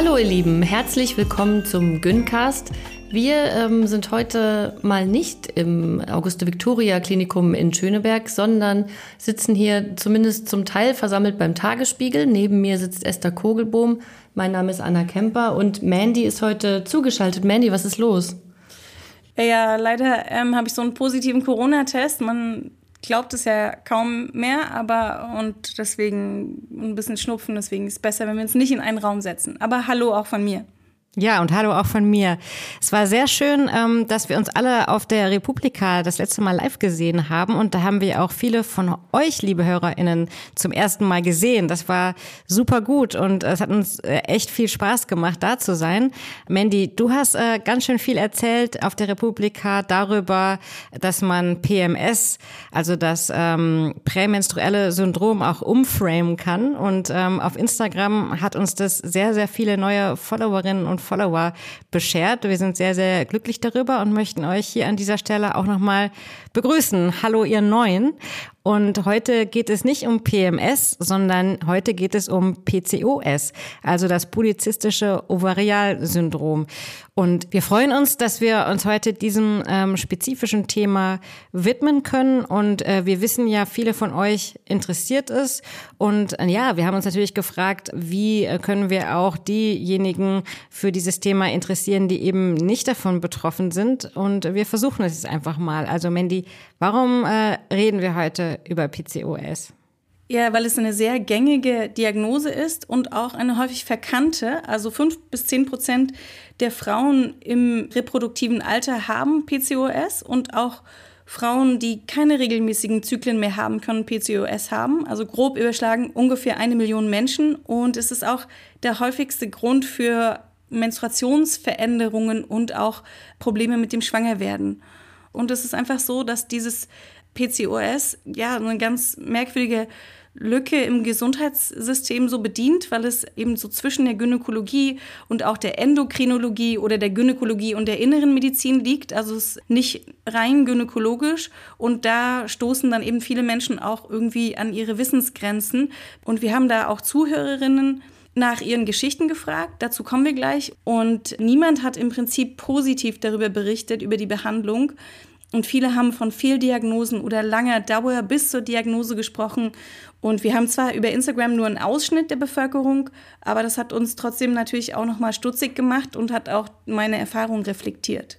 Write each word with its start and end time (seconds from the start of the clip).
Hallo 0.00 0.16
ihr 0.16 0.26
Lieben, 0.26 0.62
herzlich 0.62 1.16
willkommen 1.16 1.64
zum 1.64 2.00
Gyncast. 2.00 2.70
Wir 3.10 3.34
ähm, 3.46 3.88
sind 3.88 4.12
heute 4.12 4.78
mal 4.82 5.04
nicht 5.04 5.48
im 5.56 6.00
Auguste 6.08 6.46
Victoria 6.46 7.00
Klinikum 7.00 7.52
in 7.52 7.74
Schöneberg, 7.74 8.28
sondern 8.28 8.84
sitzen 9.18 9.56
hier 9.56 9.96
zumindest 9.96 10.48
zum 10.48 10.64
Teil 10.64 10.94
versammelt 10.94 11.36
beim 11.36 11.56
Tagesspiegel. 11.56 12.26
Neben 12.26 12.60
mir 12.60 12.78
sitzt 12.78 13.04
Esther 13.04 13.32
Kogelbohm, 13.32 14.00
mein 14.36 14.52
Name 14.52 14.70
ist 14.70 14.80
Anna 14.80 15.02
Kemper 15.02 15.56
und 15.56 15.82
Mandy 15.82 16.22
ist 16.22 16.42
heute 16.42 16.84
zugeschaltet. 16.84 17.44
Mandy, 17.44 17.72
was 17.72 17.84
ist 17.84 17.98
los? 17.98 18.36
Ja, 19.36 19.74
leider 19.74 20.30
ähm, 20.30 20.54
habe 20.54 20.68
ich 20.68 20.74
so 20.74 20.82
einen 20.82 20.94
positiven 20.94 21.44
Corona-Test. 21.44 22.20
Man 22.20 22.70
glaubt 23.02 23.34
es 23.34 23.44
ja 23.44 23.74
kaum 23.74 24.30
mehr, 24.32 24.72
aber 24.72 25.34
und 25.38 25.78
deswegen 25.78 26.66
ein 26.70 26.94
bisschen 26.94 27.16
Schnupfen, 27.16 27.54
deswegen 27.54 27.86
ist 27.86 27.94
es 27.94 27.98
besser, 27.98 28.26
wenn 28.26 28.36
wir 28.36 28.42
uns 28.42 28.54
nicht 28.54 28.72
in 28.72 28.80
einen 28.80 28.98
Raum 28.98 29.20
setzen. 29.20 29.60
Aber 29.60 29.86
hallo 29.86 30.14
auch 30.14 30.26
von 30.26 30.44
mir. 30.44 30.64
Ja, 31.20 31.40
und 31.40 31.50
hallo 31.50 31.72
auch 31.72 31.86
von 31.86 32.08
mir. 32.08 32.38
Es 32.80 32.92
war 32.92 33.08
sehr 33.08 33.26
schön, 33.26 33.68
ähm, 33.76 34.06
dass 34.06 34.28
wir 34.28 34.38
uns 34.38 34.48
alle 34.50 34.86
auf 34.86 35.04
der 35.04 35.32
Republika 35.32 36.04
das 36.04 36.18
letzte 36.18 36.42
Mal 36.42 36.52
live 36.54 36.78
gesehen 36.78 37.28
haben. 37.28 37.56
Und 37.56 37.74
da 37.74 37.82
haben 37.82 38.00
wir 38.00 38.22
auch 38.22 38.30
viele 38.30 38.62
von 38.62 38.96
euch, 39.10 39.42
liebe 39.42 39.64
HörerInnen, 39.64 40.28
zum 40.54 40.70
ersten 40.70 41.04
Mal 41.04 41.20
gesehen. 41.20 41.66
Das 41.66 41.88
war 41.88 42.14
super 42.46 42.82
gut 42.82 43.16
und 43.16 43.42
es 43.42 43.60
hat 43.60 43.68
uns 43.68 43.98
äh, 43.98 44.18
echt 44.28 44.48
viel 44.48 44.68
Spaß 44.68 45.08
gemacht, 45.08 45.42
da 45.42 45.58
zu 45.58 45.74
sein. 45.74 46.12
Mandy, 46.48 46.94
du 46.94 47.10
hast 47.10 47.34
äh, 47.34 47.58
ganz 47.64 47.86
schön 47.86 47.98
viel 47.98 48.16
erzählt 48.16 48.84
auf 48.84 48.94
der 48.94 49.08
Republika 49.08 49.82
darüber, 49.82 50.60
dass 51.00 51.20
man 51.20 51.62
PMS, 51.62 52.38
also 52.70 52.94
das 52.94 53.32
ähm, 53.34 53.96
prämenstruelle 54.04 54.92
Syndrom, 54.92 55.42
auch 55.42 55.62
umframen 55.62 56.36
kann. 56.36 56.76
Und 56.76 57.10
ähm, 57.12 57.40
auf 57.40 57.56
Instagram 57.56 58.40
hat 58.40 58.54
uns 58.54 58.76
das 58.76 58.98
sehr, 58.98 59.34
sehr 59.34 59.48
viele 59.48 59.76
neue 59.76 60.16
Followerinnen 60.16 60.86
und 60.86 61.07
Follower 61.08 61.54
beschert. 61.90 62.44
Wir 62.44 62.58
sind 62.58 62.76
sehr, 62.76 62.94
sehr 62.94 63.24
glücklich 63.24 63.60
darüber 63.60 64.02
und 64.02 64.12
möchten 64.12 64.44
euch 64.44 64.66
hier 64.66 64.86
an 64.86 64.96
dieser 64.96 65.16
Stelle 65.16 65.56
auch 65.56 65.64
nochmal 65.64 66.10
begrüßen. 66.52 67.22
Hallo, 67.22 67.44
ihr 67.44 67.62
Neuen. 67.62 68.12
Und 68.62 69.06
heute 69.06 69.46
geht 69.46 69.70
es 69.70 69.82
nicht 69.82 70.06
um 70.06 70.22
PMS, 70.22 70.96
sondern 70.98 71.58
heute 71.66 71.94
geht 71.94 72.14
es 72.14 72.28
um 72.28 72.64
PCOS, 72.64 73.54
also 73.82 74.08
das 74.08 74.30
polizistische 74.30 75.22
Ovarialsyndrom. 75.28 76.66
Und 77.18 77.48
wir 77.52 77.62
freuen 77.62 77.90
uns, 77.90 78.16
dass 78.16 78.40
wir 78.40 78.68
uns 78.70 78.84
heute 78.84 79.12
diesem 79.12 79.64
ähm, 79.66 79.96
spezifischen 79.96 80.68
Thema 80.68 81.18
widmen 81.50 82.04
können. 82.04 82.44
Und 82.44 82.86
äh, 82.86 83.06
wir 83.06 83.20
wissen 83.20 83.48
ja, 83.48 83.66
viele 83.66 83.92
von 83.92 84.12
euch 84.12 84.54
interessiert 84.66 85.28
es. 85.28 85.62
Und 85.96 86.38
äh, 86.38 86.46
ja, 86.46 86.76
wir 86.76 86.86
haben 86.86 86.94
uns 86.94 87.06
natürlich 87.06 87.34
gefragt, 87.34 87.90
wie 87.92 88.44
äh, 88.44 88.60
können 88.60 88.88
wir 88.88 89.16
auch 89.16 89.36
diejenigen 89.36 90.44
für 90.70 90.92
dieses 90.92 91.18
Thema 91.18 91.50
interessieren, 91.50 92.06
die 92.06 92.22
eben 92.22 92.54
nicht 92.54 92.86
davon 92.86 93.20
betroffen 93.20 93.72
sind. 93.72 94.14
Und 94.14 94.54
wir 94.54 94.64
versuchen 94.64 95.04
es 95.04 95.20
jetzt 95.20 95.28
einfach 95.28 95.58
mal. 95.58 95.86
Also 95.86 96.10
Mandy, 96.10 96.44
warum 96.78 97.24
äh, 97.24 97.58
reden 97.74 98.00
wir 98.00 98.14
heute 98.14 98.60
über 98.68 98.86
PCOS? 98.86 99.72
Ja, 100.30 100.52
weil 100.52 100.66
es 100.66 100.76
eine 100.76 100.92
sehr 100.92 101.20
gängige 101.20 101.88
Diagnose 101.88 102.50
ist 102.50 102.86
und 102.88 103.12
auch 103.14 103.32
eine 103.32 103.58
häufig 103.58 103.86
verkannte. 103.86 104.62
Also 104.68 104.90
fünf 104.90 105.18
bis 105.30 105.46
zehn 105.46 105.64
Prozent 105.64 106.12
der 106.60 106.70
Frauen 106.70 107.34
im 107.40 107.88
reproduktiven 107.94 108.62
Alter 108.62 109.08
haben 109.08 109.46
PCOS 109.46 110.22
und 110.22 110.54
auch 110.54 110.82
Frauen, 111.24 111.78
die 111.78 112.06
keine 112.06 112.38
regelmäßigen 112.38 113.02
Zyklen 113.02 113.38
mehr 113.38 113.56
haben, 113.56 113.82
können 113.82 114.06
PCOS 114.06 114.70
haben. 114.70 115.06
Also 115.06 115.26
grob 115.26 115.58
überschlagen 115.58 116.10
ungefähr 116.10 116.56
eine 116.56 116.74
Million 116.74 117.10
Menschen. 117.10 117.54
Und 117.54 117.98
es 117.98 118.10
ist 118.10 118.26
auch 118.26 118.46
der 118.82 118.98
häufigste 118.98 119.50
Grund 119.50 119.84
für 119.84 120.40
Menstruationsveränderungen 120.70 122.44
und 122.44 122.74
auch 122.74 123.02
Probleme 123.38 123.76
mit 123.76 123.92
dem 123.92 124.00
Schwangerwerden. 124.00 124.82
Und 125.32 125.50
es 125.50 125.66
ist 125.66 125.74
einfach 125.74 125.98
so, 125.98 126.22
dass 126.22 126.48
dieses 126.48 126.88
PCOS 127.34 128.18
ja 128.24 128.56
eine 128.56 128.78
ganz 128.78 129.16
merkwürdige 129.18 129.86
Lücke 130.38 130.80
im 130.82 131.02
Gesundheitssystem 131.02 132.28
so 132.28 132.38
bedient, 132.38 132.90
weil 132.90 133.04
es 133.04 133.26
eben 133.36 133.56
so 133.56 133.68
zwischen 133.68 134.04
der 134.04 134.14
Gynäkologie 134.14 134.98
und 135.28 135.42
auch 135.42 135.58
der 135.58 135.78
Endokrinologie 135.78 136.78
oder 136.78 136.98
der 136.98 137.10
Gynäkologie 137.10 137.74
und 137.74 137.86
der 137.86 137.98
inneren 137.98 138.34
Medizin 138.34 138.84
liegt. 138.84 139.12
Also 139.12 139.34
es 139.34 139.56
ist 139.56 139.70
nicht 139.70 140.06
rein 140.26 140.64
gynäkologisch 140.64 141.50
und 141.76 142.04
da 142.04 142.48
stoßen 142.48 142.90
dann 142.90 143.02
eben 143.02 143.20
viele 143.20 143.42
Menschen 143.42 143.78
auch 143.78 144.08
irgendwie 144.08 144.56
an 144.56 144.72
ihre 144.72 144.98
Wissensgrenzen. 144.98 145.92
Und 146.24 146.42
wir 146.42 146.54
haben 146.54 146.68
da 146.68 146.88
auch 146.88 147.00
Zuhörerinnen, 147.00 148.02
nach 148.38 148.60
ihren 148.60 148.84
Geschichten 148.84 149.28
gefragt, 149.28 149.82
dazu 149.82 150.04
kommen 150.04 150.24
wir 150.24 150.32
gleich. 150.32 150.72
Und 150.84 151.36
niemand 151.38 151.82
hat 151.82 151.96
im 151.96 152.08
Prinzip 152.08 152.56
positiv 152.56 153.18
darüber 153.18 153.48
berichtet, 153.48 154.00
über 154.00 154.16
die 154.16 154.26
Behandlung. 154.26 154.92
Und 155.52 155.66
viele 155.66 155.94
haben 155.94 156.12
von 156.12 156.30
Fehldiagnosen 156.30 157.20
oder 157.22 157.42
langer 157.42 157.80
Dauer 157.80 158.22
bis 158.22 158.50
zur 158.50 158.60
Diagnose 158.60 159.16
gesprochen. 159.16 159.72
Und 160.20 160.44
wir 160.44 160.54
haben 160.54 160.68
zwar 160.68 160.94
über 160.94 161.10
Instagram 161.10 161.56
nur 161.56 161.66
einen 161.66 161.78
Ausschnitt 161.78 162.30
der 162.30 162.36
Bevölkerung, 162.36 163.08
aber 163.40 163.62
das 163.62 163.78
hat 163.78 163.92
uns 163.92 164.14
trotzdem 164.14 164.52
natürlich 164.52 164.94
auch 164.94 165.06
nochmal 165.06 165.32
stutzig 165.32 165.74
gemacht 165.74 166.16
und 166.16 166.32
hat 166.32 166.48
auch 166.48 166.68
meine 166.84 167.18
Erfahrung 167.18 167.62
reflektiert. 167.62 168.38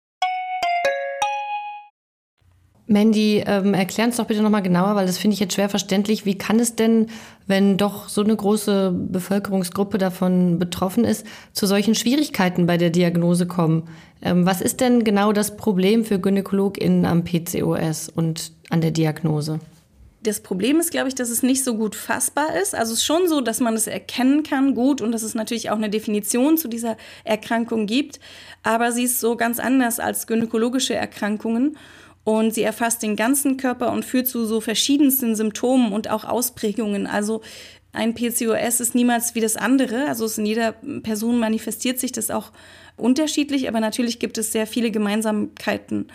Mandy, 2.91 3.41
ähm, 3.47 3.73
erklär 3.73 4.07
uns 4.07 4.17
doch 4.17 4.25
bitte 4.25 4.41
nochmal 4.41 4.61
genauer, 4.61 4.95
weil 4.95 5.07
das 5.07 5.17
finde 5.17 5.33
ich 5.33 5.39
jetzt 5.39 5.53
schwer 5.53 5.69
verständlich. 5.69 6.25
Wie 6.25 6.37
kann 6.37 6.59
es 6.59 6.75
denn, 6.75 7.07
wenn 7.47 7.77
doch 7.77 8.09
so 8.09 8.21
eine 8.21 8.35
große 8.35 8.91
Bevölkerungsgruppe 8.91 9.97
davon 9.97 10.59
betroffen 10.59 11.05
ist, 11.05 11.25
zu 11.53 11.67
solchen 11.67 11.95
Schwierigkeiten 11.95 12.65
bei 12.65 12.75
der 12.75 12.89
Diagnose 12.89 13.47
kommen? 13.47 13.83
Ähm, 14.21 14.45
was 14.45 14.59
ist 14.59 14.81
denn 14.81 15.05
genau 15.05 15.31
das 15.31 15.55
Problem 15.55 16.03
für 16.03 16.19
GynäkologInnen 16.19 17.05
am 17.05 17.23
PCOS 17.23 18.09
und 18.09 18.51
an 18.69 18.81
der 18.81 18.91
Diagnose? 18.91 19.59
Das 20.23 20.41
Problem 20.41 20.79
ist, 20.79 20.91
glaube 20.91 21.07
ich, 21.07 21.15
dass 21.15 21.29
es 21.29 21.41
nicht 21.41 21.63
so 21.63 21.75
gut 21.75 21.95
fassbar 21.95 22.55
ist. 22.61 22.75
Also 22.75 22.91
es 22.93 22.99
ist 22.99 23.05
schon 23.05 23.27
so, 23.27 23.41
dass 23.41 23.59
man 23.59 23.73
es 23.73 23.87
erkennen 23.87 24.43
kann, 24.43 24.75
gut, 24.75 25.01
und 25.01 25.13
dass 25.13 25.23
es 25.23 25.33
natürlich 25.33 25.71
auch 25.71 25.77
eine 25.77 25.89
Definition 25.89 26.57
zu 26.57 26.67
dieser 26.67 26.97
Erkrankung 27.23 27.87
gibt. 27.87 28.19
Aber 28.61 28.91
sie 28.91 29.05
ist 29.05 29.19
so 29.19 29.35
ganz 29.37 29.59
anders 29.59 29.99
als 29.99 30.27
gynäkologische 30.27 30.93
Erkrankungen. 30.93 31.77
Und 32.23 32.53
sie 32.53 32.63
erfasst 32.63 33.01
den 33.01 33.15
ganzen 33.15 33.57
Körper 33.57 33.91
und 33.91 34.05
führt 34.05 34.27
zu 34.27 34.45
so 34.45 34.61
verschiedensten 34.61 35.35
Symptomen 35.35 35.91
und 35.91 36.09
auch 36.09 36.23
Ausprägungen. 36.23 37.07
Also 37.07 37.41
ein 37.93 38.13
PCOS 38.13 38.79
ist 38.79 38.95
niemals 38.95 39.35
wie 39.35 39.41
das 39.41 39.57
andere. 39.57 40.07
Also 40.07 40.27
in 40.39 40.45
jeder 40.45 40.73
Person 41.03 41.39
manifestiert 41.39 41.99
sich 41.99 42.11
das 42.11 42.31
auch 42.31 42.51
unterschiedlich, 42.95 43.67
aber 43.67 43.79
natürlich 43.79 44.19
gibt 44.19 44.37
es 44.37 44.51
sehr 44.51 44.67
viele 44.67 44.91
Gemeinsamkeiten. 44.91 46.07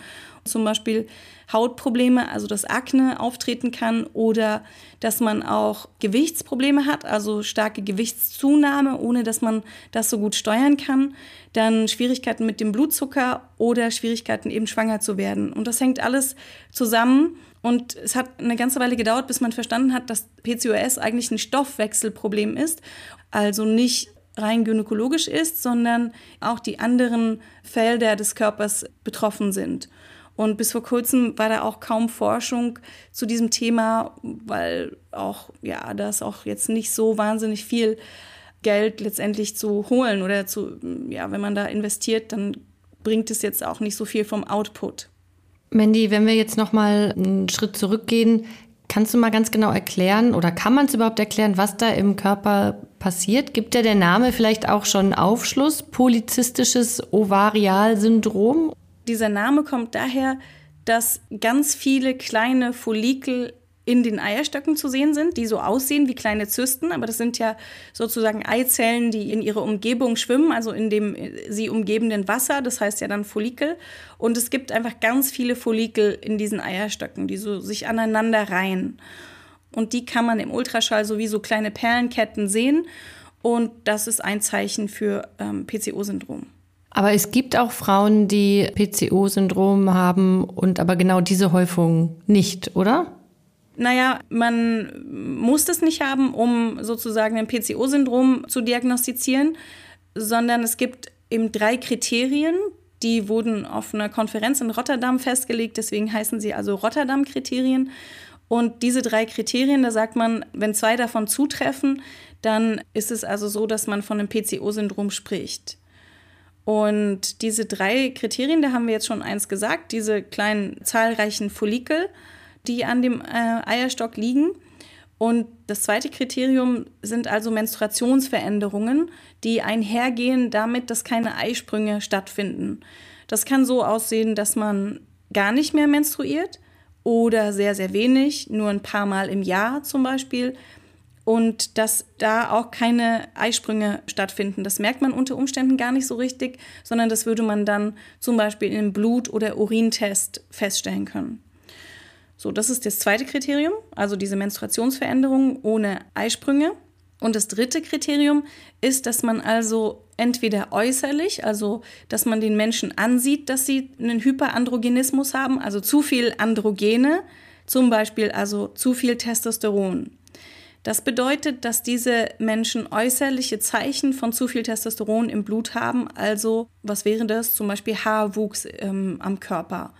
Zum 0.45 0.63
Beispiel 0.63 1.07
Hautprobleme, 1.51 2.29
also 2.29 2.45
dass 2.47 2.65
Akne 2.65 3.19
auftreten 3.19 3.71
kann 3.71 4.05
oder 4.13 4.63
dass 4.99 5.19
man 5.19 5.43
auch 5.43 5.87
Gewichtsprobleme 5.99 6.85
hat, 6.85 7.05
also 7.05 7.41
starke 7.41 7.81
Gewichtszunahme, 7.81 8.99
ohne 8.99 9.23
dass 9.23 9.41
man 9.41 9.63
das 9.91 10.09
so 10.09 10.19
gut 10.19 10.35
steuern 10.35 10.75
kann. 10.75 11.15
Dann 11.53 11.87
Schwierigkeiten 11.87 12.45
mit 12.45 12.59
dem 12.59 12.71
Blutzucker 12.71 13.49
oder 13.57 13.91
Schwierigkeiten 13.91 14.49
eben 14.49 14.67
schwanger 14.67 14.99
zu 14.99 15.17
werden. 15.17 15.53
Und 15.53 15.67
das 15.67 15.79
hängt 15.79 16.01
alles 16.01 16.35
zusammen. 16.71 17.37
Und 17.61 17.95
es 17.95 18.15
hat 18.15 18.29
eine 18.39 18.55
ganze 18.55 18.79
Weile 18.79 18.95
gedauert, 18.95 19.27
bis 19.27 19.41
man 19.41 19.51
verstanden 19.51 19.93
hat, 19.93 20.09
dass 20.09 20.27
PCOS 20.43 20.97
eigentlich 20.97 21.31
ein 21.31 21.37
Stoffwechselproblem 21.37 22.57
ist. 22.57 22.81
Also 23.31 23.65
nicht 23.65 24.09
rein 24.37 24.63
gynäkologisch 24.63 25.27
ist, 25.27 25.63
sondern 25.63 26.13
auch 26.39 26.59
die 26.59 26.79
anderen 26.79 27.41
Felder 27.63 28.15
des 28.15 28.35
Körpers 28.35 28.85
betroffen 29.03 29.51
sind. 29.51 29.89
Und 30.37 30.55
bis 30.55 30.71
vor 30.71 30.83
kurzem 30.83 31.37
war 31.37 31.49
da 31.49 31.63
auch 31.63 31.81
kaum 31.81 32.07
Forschung 32.07 32.79
zu 33.11 33.25
diesem 33.25 33.49
Thema, 33.49 34.15
weil 34.21 34.95
auch, 35.11 35.49
ja, 35.61 35.93
da 35.93 36.07
ist 36.07 36.21
auch 36.21 36.45
jetzt 36.45 36.69
nicht 36.69 36.91
so 36.91 37.17
wahnsinnig 37.17 37.65
viel 37.65 37.97
Geld 38.61 39.01
letztendlich 39.01 39.57
zu 39.57 39.89
holen 39.89 40.21
oder 40.21 40.45
zu, 40.45 40.77
ja, 41.09 41.29
wenn 41.31 41.41
man 41.41 41.55
da 41.55 41.65
investiert, 41.65 42.31
dann 42.31 42.55
bringt 43.03 43.31
es 43.31 43.41
jetzt 43.41 43.65
auch 43.65 43.79
nicht 43.79 43.95
so 43.95 44.05
viel 44.05 44.23
vom 44.23 44.43
Output. 44.43 45.09
Mandy, 45.71 46.11
wenn 46.11 46.25
wir 46.25 46.35
jetzt 46.35 46.55
noch 46.55 46.71
mal 46.71 47.13
einen 47.17 47.49
Schritt 47.49 47.75
zurückgehen, 47.75 48.45
Kannst 48.89 49.13
du 49.13 49.17
mal 49.17 49.31
ganz 49.31 49.51
genau 49.51 49.71
erklären 49.71 50.33
oder 50.33 50.49
kann 50.49 50.73
man 50.73 50.85
es 50.85 50.93
überhaupt 50.93 51.19
erklären, 51.19 51.57
was 51.57 51.75
da 51.75 51.89
im 51.89 52.15
Körper 52.15 52.77
passiert? 52.99 53.53
Gibt 53.53 53.75
ja 53.75 53.81
der 53.81 53.95
Name 53.95 54.31
vielleicht 54.31 54.69
auch 54.69 54.85
schon 54.85 55.13
Aufschluss? 55.13 55.83
Polyzystisches 55.83 57.11
Ovarialsyndrom? 57.11 58.71
Dieser 59.07 59.29
Name 59.29 59.63
kommt 59.63 59.95
daher, 59.95 60.37
dass 60.85 61.21
ganz 61.39 61.75
viele 61.75 62.15
kleine 62.15 62.73
Follikel 62.73 63.53
in 63.87 64.03
den 64.03 64.19
Eierstöcken 64.19 64.75
zu 64.75 64.89
sehen 64.89 65.13
sind, 65.13 65.37
die 65.37 65.45
so 65.45 65.61
aussehen 65.61 66.09
wie 66.09 66.15
kleine 66.15 66.49
Zysten, 66.49 66.91
aber 66.91 67.05
das 67.05 67.17
sind 67.17 67.39
ja 67.39 67.55
sozusagen 67.93 68.45
Eizellen, 68.45 69.11
die 69.11 69.31
in 69.31 69.41
ihrer 69.41 69.63
Umgebung 69.63 70.17
schwimmen, 70.17 70.51
also 70.51 70.71
in 70.71 70.89
dem 70.89 71.15
äh, 71.15 71.49
sie 71.49 71.69
umgebenden 71.69 72.27
Wasser, 72.27 72.61
das 72.61 72.81
heißt 72.81 72.99
ja 72.99 73.07
dann 73.07 73.23
Follikel. 73.23 73.77
Und 74.17 74.35
es 74.35 74.49
gibt 74.49 74.73
einfach 74.73 74.99
ganz 74.99 75.31
viele 75.31 75.55
Follikel 75.55 76.17
in 76.21 76.37
diesen 76.37 76.59
Eierstöcken, 76.59 77.29
die 77.29 77.37
so 77.37 77.61
sich 77.61 77.87
aneinander 77.87 78.49
reihen. 78.49 78.99
Und 79.73 79.93
die 79.93 80.05
kann 80.05 80.25
man 80.25 80.41
im 80.41 80.51
Ultraschall 80.51 81.05
so 81.05 81.17
wie 81.17 81.27
so 81.27 81.39
kleine 81.39 81.71
Perlenketten 81.71 82.49
sehen. 82.49 82.87
Und 83.41 83.71
das 83.85 84.07
ist 84.07 84.21
ein 84.21 84.41
Zeichen 84.41 84.89
für 84.89 85.29
ähm, 85.39 85.65
PCO-Syndrom. 85.65 86.47
Aber 86.97 87.13
es 87.13 87.29
gibt 87.29 87.55
auch 87.55 87.71
Frauen, 87.71 88.27
die 88.27 88.71
PCO-Syndrom 88.73 89.93
haben 89.93 90.43
und 90.43 90.79
aber 90.79 90.95
genau 90.95 91.21
diese 91.21 91.51
Häufung 91.51 92.19
nicht, 92.25 92.75
oder? 92.75 93.15
Naja, 93.75 94.21
man 94.29 95.05
muss 95.39 95.65
das 95.65 95.83
nicht 95.83 96.01
haben, 96.01 96.33
um 96.33 96.79
sozusagen 96.81 97.37
ein 97.37 97.45
PCO-Syndrom 97.45 98.45
zu 98.47 98.61
diagnostizieren, 98.61 99.57
sondern 100.15 100.63
es 100.63 100.77
gibt 100.77 101.11
eben 101.29 101.51
drei 101.51 101.77
Kriterien, 101.77 102.55
die 103.03 103.29
wurden 103.29 103.67
auf 103.67 103.93
einer 103.93 104.09
Konferenz 104.09 104.59
in 104.61 104.71
Rotterdam 104.71 105.19
festgelegt, 105.19 105.77
deswegen 105.77 106.11
heißen 106.11 106.39
sie 106.39 106.55
also 106.55 106.73
Rotterdam-Kriterien. 106.73 107.91
Und 108.47 108.81
diese 108.81 109.03
drei 109.03 109.27
Kriterien, 109.27 109.83
da 109.83 109.91
sagt 109.91 110.15
man, 110.15 110.45
wenn 110.53 110.73
zwei 110.73 110.95
davon 110.95 111.27
zutreffen, 111.27 112.01
dann 112.41 112.81
ist 112.95 113.11
es 113.11 113.23
also 113.23 113.47
so, 113.47 113.67
dass 113.67 113.85
man 113.85 114.01
von 114.01 114.19
einem 114.19 114.29
PCO-Syndrom 114.29 115.11
spricht. 115.11 115.77
Und 116.67 117.43
diese 117.43 117.63
drei 117.63 118.09
Kriterien, 118.09 118.61
da 118.61 118.73
haben 118.73 118.87
wir 118.87 118.93
jetzt 118.93 119.07
schon 119.07 119.21
eins 119.21 119.47
gesagt, 119.47 119.93
diese 119.93 120.21
kleinen 120.21 120.83
zahlreichen 120.83 121.49
Follikel, 121.49 122.09
die 122.67 122.83
an 122.83 123.01
dem 123.01 123.21
äh, 123.21 123.61
Eierstock 123.65 124.17
liegen. 124.17 124.49
Und 125.17 125.47
das 125.67 125.83
zweite 125.83 126.09
Kriterium 126.09 126.83
sind 127.01 127.27
also 127.29 127.51
Menstruationsveränderungen, 127.51 129.09
die 129.45 129.61
einhergehen 129.61 130.51
damit, 130.51 130.89
dass 130.89 131.05
keine 131.05 131.37
Eisprünge 131.37 132.01
stattfinden. 132.01 132.81
Das 133.27 133.45
kann 133.45 133.65
so 133.65 133.85
aussehen, 133.85 134.35
dass 134.35 134.57
man 134.57 134.99
gar 135.31 135.53
nicht 135.53 135.73
mehr 135.73 135.87
menstruiert 135.87 136.59
oder 137.05 137.53
sehr, 137.53 137.75
sehr 137.75 137.93
wenig, 137.93 138.49
nur 138.49 138.67
ein 138.67 138.83
paar 138.83 139.05
Mal 139.05 139.29
im 139.29 139.41
Jahr 139.41 139.83
zum 139.83 140.03
Beispiel. 140.03 140.53
Und 141.27 141.77
dass 141.77 142.05
da 142.19 142.51
auch 142.51 142.71
keine 142.71 143.27
Eisprünge 143.35 144.01
stattfinden. 144.07 144.63
Das 144.63 144.79
merkt 144.79 145.01
man 145.01 145.11
unter 145.11 145.35
Umständen 145.35 145.75
gar 145.75 145.91
nicht 145.91 146.07
so 146.07 146.15
richtig, 146.15 146.57
sondern 146.85 147.09
das 147.09 147.25
würde 147.25 147.43
man 147.43 147.65
dann 147.65 147.97
zum 148.21 148.37
Beispiel 148.37 148.71
in 148.71 148.77
einem 148.77 148.93
Blut- 148.93 149.29
oder 149.33 149.57
Urintest 149.57 150.45
feststellen 150.49 151.03
können. 151.03 151.43
So, 152.37 152.53
das 152.53 152.69
ist 152.69 152.85
das 152.85 152.99
zweite 152.99 153.25
Kriterium, 153.25 153.73
also 153.93 154.15
diese 154.15 154.37
Menstruationsveränderung 154.37 155.59
ohne 155.63 155.99
Eisprünge. 156.13 156.71
Und 157.19 157.35
das 157.35 157.49
dritte 157.49 157.81
Kriterium 157.81 158.45
ist, 158.79 159.05
dass 159.05 159.21
man 159.21 159.41
also 159.41 160.05
entweder 160.15 160.71
äußerlich, 160.71 161.43
also 161.43 161.81
dass 162.07 162.23
man 162.23 162.39
den 162.39 162.55
Menschen 162.55 162.97
ansieht, 162.97 163.49
dass 163.49 163.65
sie 163.65 163.89
einen 163.99 164.21
Hyperandrogenismus 164.21 165.33
haben, 165.33 165.59
also 165.59 165.81
zu 165.81 166.01
viel 166.01 166.33
Androgene, 166.37 167.23
zum 167.65 167.89
Beispiel 167.89 168.31
also 168.31 168.69
zu 168.69 168.93
viel 168.93 169.17
Testosteron. 169.17 170.11
Das 170.83 171.01
bedeutet, 171.01 171.65
dass 171.65 171.83
diese 171.83 172.29
Menschen 172.39 172.87
äußerliche 172.91 173.59
Zeichen 173.59 174.13
von 174.13 174.31
zu 174.31 174.47
viel 174.47 174.63
Testosteron 174.63 175.29
im 175.29 175.43
Blut 175.43 175.75
haben, 175.75 176.07
also 176.15 176.69
was 176.81 177.03
wäre 177.03 177.25
das? 177.25 177.55
Zum 177.55 177.67
Beispiel 177.67 177.95
Haarwuchs 177.95 178.67
ähm, 178.79 179.17
am 179.19 179.39
Körper 179.39 179.93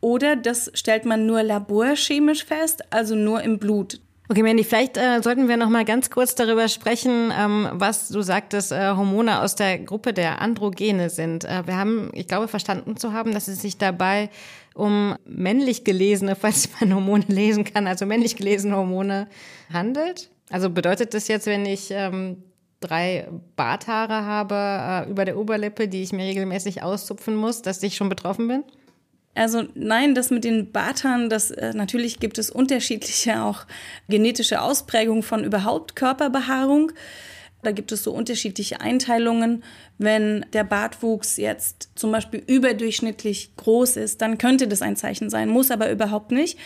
oder 0.00 0.36
das 0.36 0.70
stellt 0.74 1.04
man 1.04 1.26
nur 1.26 1.42
laborchemisch 1.42 2.44
fest, 2.44 2.82
also 2.90 3.14
nur 3.14 3.42
im 3.42 3.58
Blut. 3.58 4.00
Okay, 4.30 4.42
Mandy, 4.42 4.62
vielleicht 4.62 4.98
äh, 4.98 5.22
sollten 5.22 5.48
wir 5.48 5.56
noch 5.56 5.70
mal 5.70 5.86
ganz 5.86 6.10
kurz 6.10 6.34
darüber 6.34 6.68
sprechen, 6.68 7.32
ähm, 7.34 7.66
was 7.72 8.08
du 8.08 8.20
sagtest, 8.20 8.72
äh, 8.72 8.90
Hormone 8.90 9.40
aus 9.40 9.54
der 9.54 9.78
Gruppe 9.78 10.12
der 10.12 10.42
Androgene 10.42 11.08
sind. 11.08 11.44
Äh, 11.44 11.66
wir 11.66 11.78
haben, 11.78 12.10
ich 12.12 12.28
glaube, 12.28 12.46
verstanden 12.46 12.98
zu 12.98 13.14
haben, 13.14 13.32
dass 13.32 13.48
es 13.48 13.62
sich 13.62 13.78
dabei 13.78 14.28
um 14.74 15.16
männlich 15.24 15.84
gelesene, 15.84 16.36
falls 16.40 16.68
man 16.78 16.94
Hormone 16.94 17.24
lesen 17.28 17.64
kann, 17.64 17.86
also 17.86 18.04
männlich 18.04 18.36
gelesene 18.36 18.76
Hormone 18.76 19.28
handelt. 19.72 20.28
Also 20.50 20.68
bedeutet 20.68 21.14
das 21.14 21.26
jetzt, 21.28 21.46
wenn 21.46 21.64
ich 21.64 21.90
ähm, 21.90 22.42
drei 22.80 23.28
Barthaare 23.56 24.26
habe 24.26 25.06
äh, 25.06 25.10
über 25.10 25.24
der 25.24 25.38
Oberlippe, 25.38 25.88
die 25.88 26.02
ich 26.02 26.12
mir 26.12 26.26
regelmäßig 26.26 26.82
auszupfen 26.82 27.34
muss, 27.34 27.62
dass 27.62 27.82
ich 27.82 27.96
schon 27.96 28.10
betroffen 28.10 28.46
bin? 28.46 28.64
Also 29.38 29.64
nein, 29.74 30.14
das 30.14 30.30
mit 30.30 30.42
den 30.42 30.72
Bartern, 30.72 31.30
das 31.30 31.52
äh, 31.52 31.72
natürlich 31.72 32.18
gibt 32.18 32.38
es 32.38 32.50
unterschiedliche 32.50 33.42
auch 33.42 33.66
genetische 34.08 34.60
Ausprägungen 34.60 35.22
von 35.22 35.44
überhaupt 35.44 35.94
Körperbehaarung. 35.94 36.92
Da 37.62 37.72
gibt 37.72 37.90
es 37.92 38.04
so 38.04 38.12
unterschiedliche 38.12 38.80
Einteilungen. 38.80 39.62
Wenn 39.96 40.44
der 40.52 40.64
Bartwuchs 40.64 41.36
jetzt 41.36 41.90
zum 41.94 42.12
Beispiel 42.12 42.42
überdurchschnittlich 42.46 43.54
groß 43.56 43.96
ist, 43.96 44.22
dann 44.22 44.38
könnte 44.38 44.68
das 44.68 44.82
ein 44.82 44.96
Zeichen 44.96 45.30
sein, 45.30 45.48
muss 45.48 45.70
aber 45.70 45.90
überhaupt 45.90 46.32
nicht. 46.32 46.58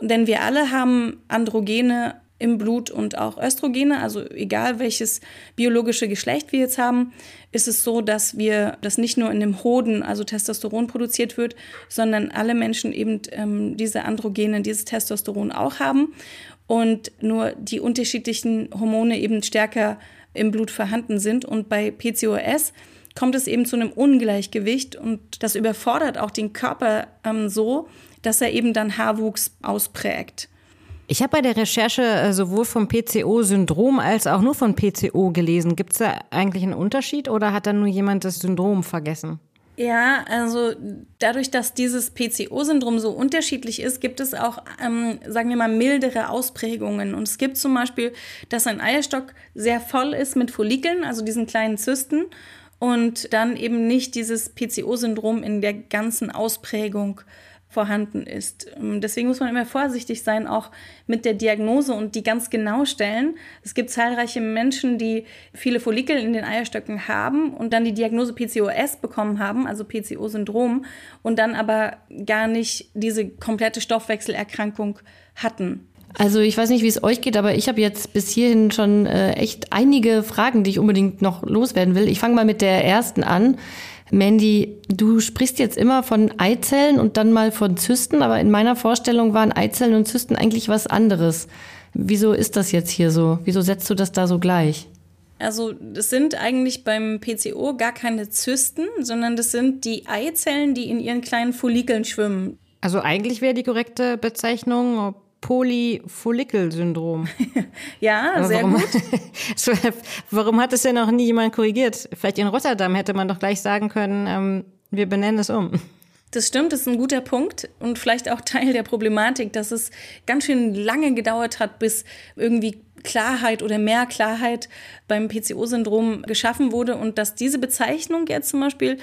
Denn 0.00 0.26
wir 0.26 0.42
alle 0.42 0.70
haben 0.70 1.22
Androgene 1.28 2.20
im 2.38 2.58
Blut 2.58 2.90
und 2.90 3.16
auch 3.16 3.38
Östrogene, 3.38 4.00
also 4.00 4.28
egal 4.30 4.78
welches 4.78 5.20
biologische 5.54 6.06
Geschlecht 6.06 6.52
wir 6.52 6.60
jetzt 6.60 6.78
haben, 6.78 7.12
ist 7.50 7.66
es 7.66 7.82
so, 7.82 8.02
dass 8.02 8.36
wir, 8.36 8.76
dass 8.82 8.98
nicht 8.98 9.16
nur 9.16 9.30
in 9.30 9.40
dem 9.40 9.64
Hoden, 9.64 10.02
also 10.02 10.22
Testosteron 10.24 10.86
produziert 10.86 11.38
wird, 11.38 11.56
sondern 11.88 12.30
alle 12.30 12.54
Menschen 12.54 12.92
eben 12.92 13.22
ähm, 13.32 13.76
diese 13.76 14.04
Androgene, 14.04 14.60
dieses 14.60 14.84
Testosteron 14.84 15.50
auch 15.50 15.80
haben 15.80 16.12
und 16.66 17.12
nur 17.20 17.52
die 17.52 17.80
unterschiedlichen 17.80 18.68
Hormone 18.78 19.18
eben 19.18 19.42
stärker 19.42 19.98
im 20.34 20.50
Blut 20.50 20.70
vorhanden 20.70 21.18
sind. 21.18 21.44
Und 21.44 21.68
bei 21.68 21.90
PCOS 21.90 22.72
kommt 23.14 23.34
es 23.34 23.46
eben 23.46 23.64
zu 23.64 23.76
einem 23.76 23.90
Ungleichgewicht 23.90 24.96
und 24.96 25.42
das 25.42 25.54
überfordert 25.54 26.18
auch 26.18 26.30
den 26.30 26.52
Körper 26.52 27.06
ähm, 27.24 27.48
so, 27.48 27.88
dass 28.22 28.40
er 28.40 28.52
eben 28.52 28.72
dann 28.72 28.98
Haarwuchs 28.98 29.56
ausprägt. 29.62 30.48
Ich 31.08 31.22
habe 31.22 31.30
bei 31.30 31.40
der 31.40 31.56
Recherche 31.56 32.02
äh, 32.02 32.32
sowohl 32.32 32.64
vom 32.64 32.88
PCO-Syndrom 32.88 34.00
als 34.00 34.26
auch 34.26 34.40
nur 34.40 34.54
von 34.54 34.74
PCO 34.74 35.30
gelesen. 35.30 35.76
Gibt 35.76 35.92
es 35.92 35.98
da 35.98 36.20
eigentlich 36.30 36.64
einen 36.64 36.74
Unterschied 36.74 37.28
oder 37.28 37.52
hat 37.52 37.66
dann 37.66 37.78
nur 37.78 37.88
jemand 37.88 38.24
das 38.24 38.40
Syndrom 38.40 38.82
vergessen? 38.82 39.38
Ja, 39.76 40.24
also 40.28 40.72
dadurch, 41.18 41.50
dass 41.50 41.74
dieses 41.74 42.10
PCO-Syndrom 42.10 42.98
so 42.98 43.10
unterschiedlich 43.10 43.80
ist, 43.82 44.00
gibt 44.00 44.20
es 44.20 44.32
auch, 44.32 44.58
ähm, 44.82 45.20
sagen 45.28 45.50
wir 45.50 45.56
mal, 45.56 45.68
mildere 45.68 46.30
Ausprägungen. 46.30 47.14
Und 47.14 47.28
es 47.28 47.36
gibt 47.36 47.58
zum 47.58 47.74
Beispiel, 47.74 48.12
dass 48.48 48.66
ein 48.66 48.80
Eierstock 48.80 49.34
sehr 49.54 49.80
voll 49.80 50.14
ist 50.14 50.34
mit 50.34 50.50
Follikeln, 50.50 51.04
also 51.04 51.22
diesen 51.22 51.46
kleinen 51.46 51.76
Zysten, 51.76 52.24
und 52.78 53.32
dann 53.32 53.56
eben 53.56 53.86
nicht 53.86 54.14
dieses 54.14 54.48
PCO-Syndrom 54.48 55.42
in 55.42 55.60
der 55.60 55.74
ganzen 55.74 56.30
Ausprägung 56.30 57.20
vorhanden 57.76 58.22
ist. 58.22 58.68
Ähm, 58.78 59.02
deswegen 59.02 59.28
muss 59.28 59.40
man 59.40 59.50
immer 59.50 59.66
vorsichtig 59.66 60.22
sein, 60.22 60.46
auch 60.46 60.70
mit 61.06 61.26
der 61.26 61.34
Diagnose 61.34 61.92
und 61.92 62.14
die 62.14 62.22
ganz 62.22 62.48
genau 62.48 62.86
stellen. 62.86 63.34
Es 63.62 63.74
gibt 63.74 63.90
zahlreiche 63.90 64.40
Menschen, 64.40 64.96
die 64.96 65.26
viele 65.52 65.78
Follikel 65.78 66.16
in 66.16 66.32
den 66.32 66.42
Eierstöcken 66.42 67.06
haben 67.06 67.52
und 67.52 67.74
dann 67.74 67.84
die 67.84 67.92
Diagnose 67.92 68.32
PCOS 68.32 68.96
bekommen 69.02 69.40
haben, 69.40 69.66
also 69.66 69.84
PCO-Syndrom, 69.84 70.86
und 71.22 71.38
dann 71.38 71.54
aber 71.54 71.98
gar 72.24 72.46
nicht 72.48 72.88
diese 72.94 73.28
komplette 73.28 73.82
Stoffwechselerkrankung 73.82 74.98
hatten. 75.34 75.86
Also 76.18 76.40
ich 76.40 76.56
weiß 76.56 76.70
nicht, 76.70 76.82
wie 76.82 76.88
es 76.88 77.04
euch 77.04 77.20
geht, 77.20 77.36
aber 77.36 77.56
ich 77.56 77.68
habe 77.68 77.82
jetzt 77.82 78.14
bis 78.14 78.30
hierhin 78.30 78.70
schon 78.70 79.04
äh, 79.04 79.32
echt 79.32 79.74
einige 79.74 80.22
Fragen, 80.22 80.64
die 80.64 80.70
ich 80.70 80.78
unbedingt 80.78 81.20
noch 81.20 81.42
loswerden 81.42 81.94
will. 81.94 82.08
Ich 82.08 82.20
fange 82.20 82.34
mal 82.34 82.46
mit 82.46 82.62
der 82.62 82.86
ersten 82.86 83.22
an. 83.22 83.58
Mandy, 84.10 84.78
du 84.88 85.20
sprichst 85.20 85.58
jetzt 85.58 85.76
immer 85.76 86.02
von 86.02 86.32
Eizellen 86.38 87.00
und 87.00 87.16
dann 87.16 87.32
mal 87.32 87.50
von 87.50 87.76
Zysten, 87.76 88.22
aber 88.22 88.38
in 88.40 88.50
meiner 88.50 88.76
Vorstellung 88.76 89.34
waren 89.34 89.52
Eizellen 89.52 89.94
und 89.94 90.06
Zysten 90.06 90.36
eigentlich 90.36 90.68
was 90.68 90.86
anderes. 90.86 91.48
Wieso 91.92 92.32
ist 92.32 92.56
das 92.56 92.72
jetzt 92.72 92.90
hier 92.90 93.10
so? 93.10 93.38
Wieso 93.44 93.62
setzt 93.62 93.88
du 93.90 93.94
das 93.94 94.12
da 94.12 94.26
so 94.26 94.38
gleich? 94.38 94.88
Also 95.38 95.72
das 95.72 96.08
sind 96.08 96.34
eigentlich 96.40 96.84
beim 96.84 97.20
PCO 97.20 97.76
gar 97.76 97.92
keine 97.92 98.30
Zysten, 98.30 98.84
sondern 99.00 99.36
das 99.36 99.50
sind 99.50 99.84
die 99.84 100.06
Eizellen, 100.06 100.74
die 100.74 100.88
in 100.88 101.00
ihren 101.00 101.20
kleinen 101.20 101.52
Follikeln 101.52 102.04
schwimmen. 102.04 102.58
Also 102.80 103.00
eigentlich 103.00 103.40
wäre 103.40 103.54
die 103.54 103.64
korrekte 103.64 104.16
Bezeichnung 104.16 105.14
Polyfollikel-Syndrom. 105.40 107.28
ja, 108.00 108.42
sehr 108.44 108.62
warum, 108.62 108.74
gut. 108.74 108.88
warum 110.30 110.60
hat 110.60 110.72
es 110.72 110.82
denn 110.82 110.94
noch 110.94 111.10
nie 111.10 111.26
jemand 111.26 111.54
korrigiert? 111.54 112.08
Vielleicht 112.14 112.38
in 112.38 112.46
Rotterdam 112.48 112.94
hätte 112.94 113.14
man 113.14 113.28
doch 113.28 113.38
gleich 113.38 113.60
sagen 113.60 113.88
können, 113.88 114.26
ähm, 114.26 114.64
wir 114.90 115.06
benennen 115.06 115.38
es 115.38 115.50
um. 115.50 115.72
Das 116.32 116.48
stimmt, 116.48 116.72
das 116.72 116.80
ist 116.80 116.88
ein 116.88 116.98
guter 116.98 117.20
Punkt 117.20 117.68
und 117.78 117.98
vielleicht 117.98 118.30
auch 118.30 118.40
Teil 118.40 118.72
der 118.72 118.82
Problematik, 118.82 119.52
dass 119.52 119.70
es 119.70 119.90
ganz 120.26 120.44
schön 120.44 120.74
lange 120.74 121.14
gedauert 121.14 121.60
hat, 121.60 121.78
bis 121.78 122.04
irgendwie 122.34 122.82
Klarheit 123.04 123.62
oder 123.62 123.78
mehr 123.78 124.06
Klarheit 124.06 124.68
beim 125.06 125.28
PCO-Syndrom 125.28 126.22
geschaffen 126.22 126.72
wurde 126.72 126.96
und 126.96 127.18
dass 127.18 127.36
diese 127.36 127.58
Bezeichnung 127.58 128.26
jetzt 128.26 128.48
zum 128.48 128.60
Beispiel 128.60 128.98